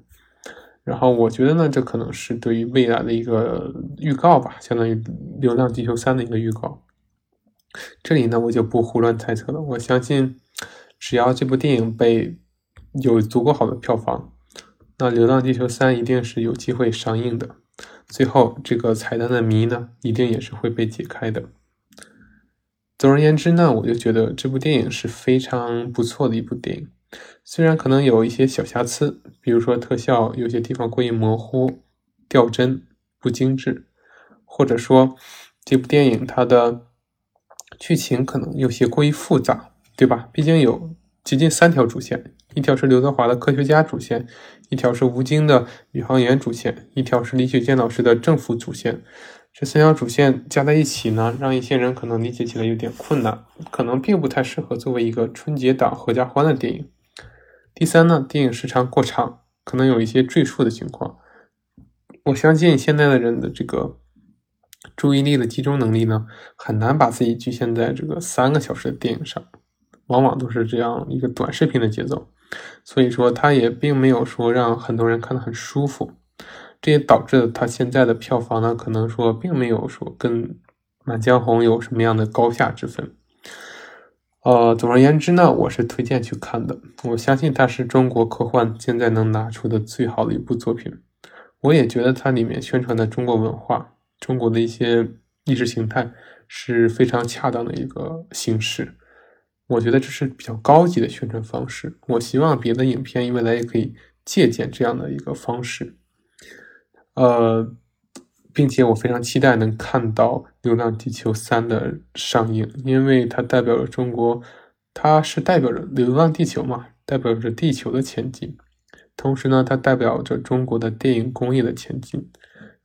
[0.83, 4.95] 然后我觉得呢，这可能是对于未来的一个预告吧，相当于
[5.39, 6.81] 《流浪地球三》的一个预告。
[8.03, 9.61] 这里呢，我就不胡乱猜测了。
[9.61, 10.39] 我相信，
[10.99, 12.37] 只要这部电影被
[13.01, 14.33] 有足够好的票房，
[14.97, 17.55] 那《流浪地球三》一定是有机会上映的。
[18.07, 21.49] 最后，这个彩蛋的谜呢，一定也是会被解开的。
[22.97, 26.87] 总而言之呢，我就觉得这部电影是非常不错的一部电影。
[27.43, 31.83] 虽然可能有一些小瑕疵，比如说特效有些地方过于模糊、
[32.29, 32.81] 掉帧、
[33.19, 33.87] 不精致，
[34.45, 35.15] 或者说
[35.63, 36.87] 这部电影它的
[37.79, 40.29] 剧情可能有些过于复杂，对吧？
[40.31, 40.95] 毕竟有。
[41.23, 44.27] 接近三条主线，一条是刘德华的科学家主线，
[44.69, 49.01] 一条是吴京的宇航员主线，一条是李雪健老师的政府主线。
[49.51, 56.87] 这三条主线加在一起呢，让一些人可能理解起来有点困难，可能并不太适合作为一个春节档合家欢的电影。
[57.73, 61.17] 第三呢，电影时长过长，可能有一些赘述的情况。
[62.25, 63.97] 我相信现在的人的这个
[64.95, 66.25] 注意力的集中能力呢，
[66.55, 69.43] 很难把自己局限在这个三个小时的电影上。
[70.07, 72.27] 往往都是这样一个短视频的节奏，
[72.83, 76.11] 所以说它也并没有说让很多人看得很舒服，
[76.79, 80.43] 这也导致了它现在的票房呢，可能说并没有说跟
[81.03, 83.15] 《满江红》有什么样的高下之分。
[84.43, 86.77] 呃，总而言之呢，我是推荐去看的。
[87.05, 90.99] 我相信它是中国科幻现在能拿出的最好的一部作品。
[91.61, 93.94] 我也觉得它里面宣传的中国文化、
[94.25, 95.07] 中国的一些
[95.45, 96.11] 意识形态
[96.47, 98.95] 是非常恰当的一个形式。
[99.67, 101.97] 我觉得这是比较高级的宣传方式。
[102.07, 105.97] 我希望别的影片未来也可以借鉴这样的一个方式。
[107.13, 107.75] 呃。
[108.57, 110.29] 并且我非常期待能看到
[110.61, 114.41] 《流浪地球三》的上映，因为它代表着中国，
[114.93, 118.55] 它是代表着《流浪地球》嘛，代表着地球的前进。
[119.17, 122.31] 同时呢，它代表着中国的电影工业的前进。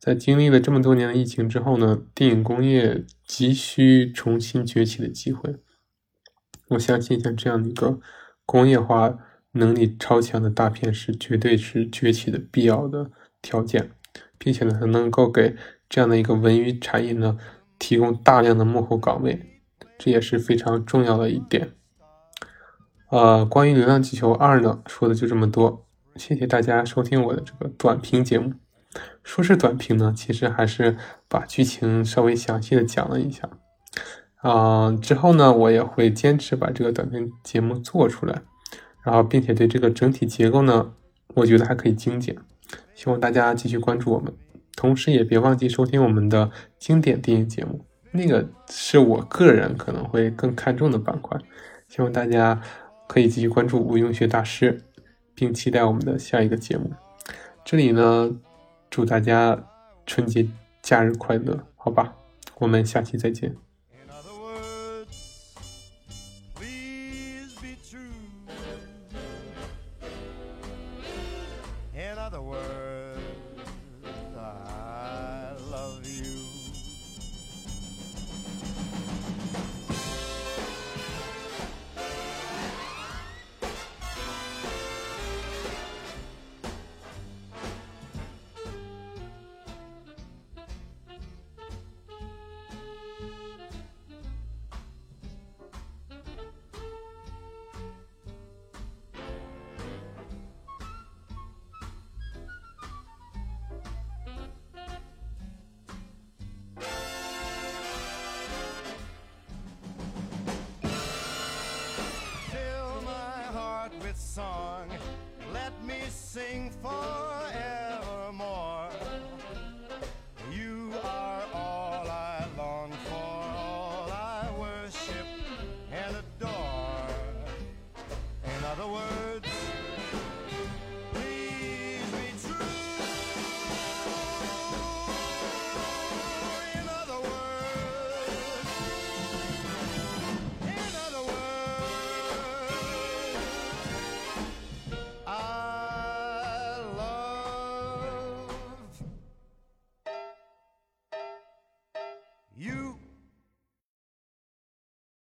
[0.01, 5.57] 在经历了这么多年的疫情之后呢，电影工业急需重新崛起的机会。
[6.69, 7.99] 我相信像这样的一个
[8.43, 9.19] 工业化
[9.51, 13.11] 能力超强的大片，是绝对是崛起的必要的
[13.43, 13.91] 条件。
[14.39, 15.55] 并且呢，它能够给
[15.87, 17.37] 这样的一个文娱产业呢
[17.77, 19.39] 提供大量的幕后岗位，
[19.99, 21.73] 这也是非常重要的一点。
[23.11, 25.85] 呃，关于《流浪地球二》呢，说的就这么多。
[26.15, 28.53] 谢谢大家收听我的这个短评节目。
[29.23, 33.49] 说是短评呢，其实还是把剧情稍微详细的讲了一下。
[34.37, 38.41] 啊，之后呢，我也会坚持把这个短评节目做出来，
[39.03, 40.93] 然后并且对这个整体结构呢，
[41.35, 42.35] 我觉得还可以精简。
[42.95, 44.33] 希望大家继续关注我们，
[44.75, 51.39] 同时也别忘记收听我们的经典电影节目，那个是我个人可能会更看重的板块。
[51.87, 52.61] 希望大家
[53.07, 54.81] 可以继续关注无用学大师，
[55.35, 56.91] 并期待我们的下一个节目。
[57.63, 58.31] 这里呢，
[58.91, 59.57] 祝大家
[60.05, 60.45] 春节
[60.81, 62.13] 假日快乐，好吧？
[62.59, 63.55] 我们下期再见。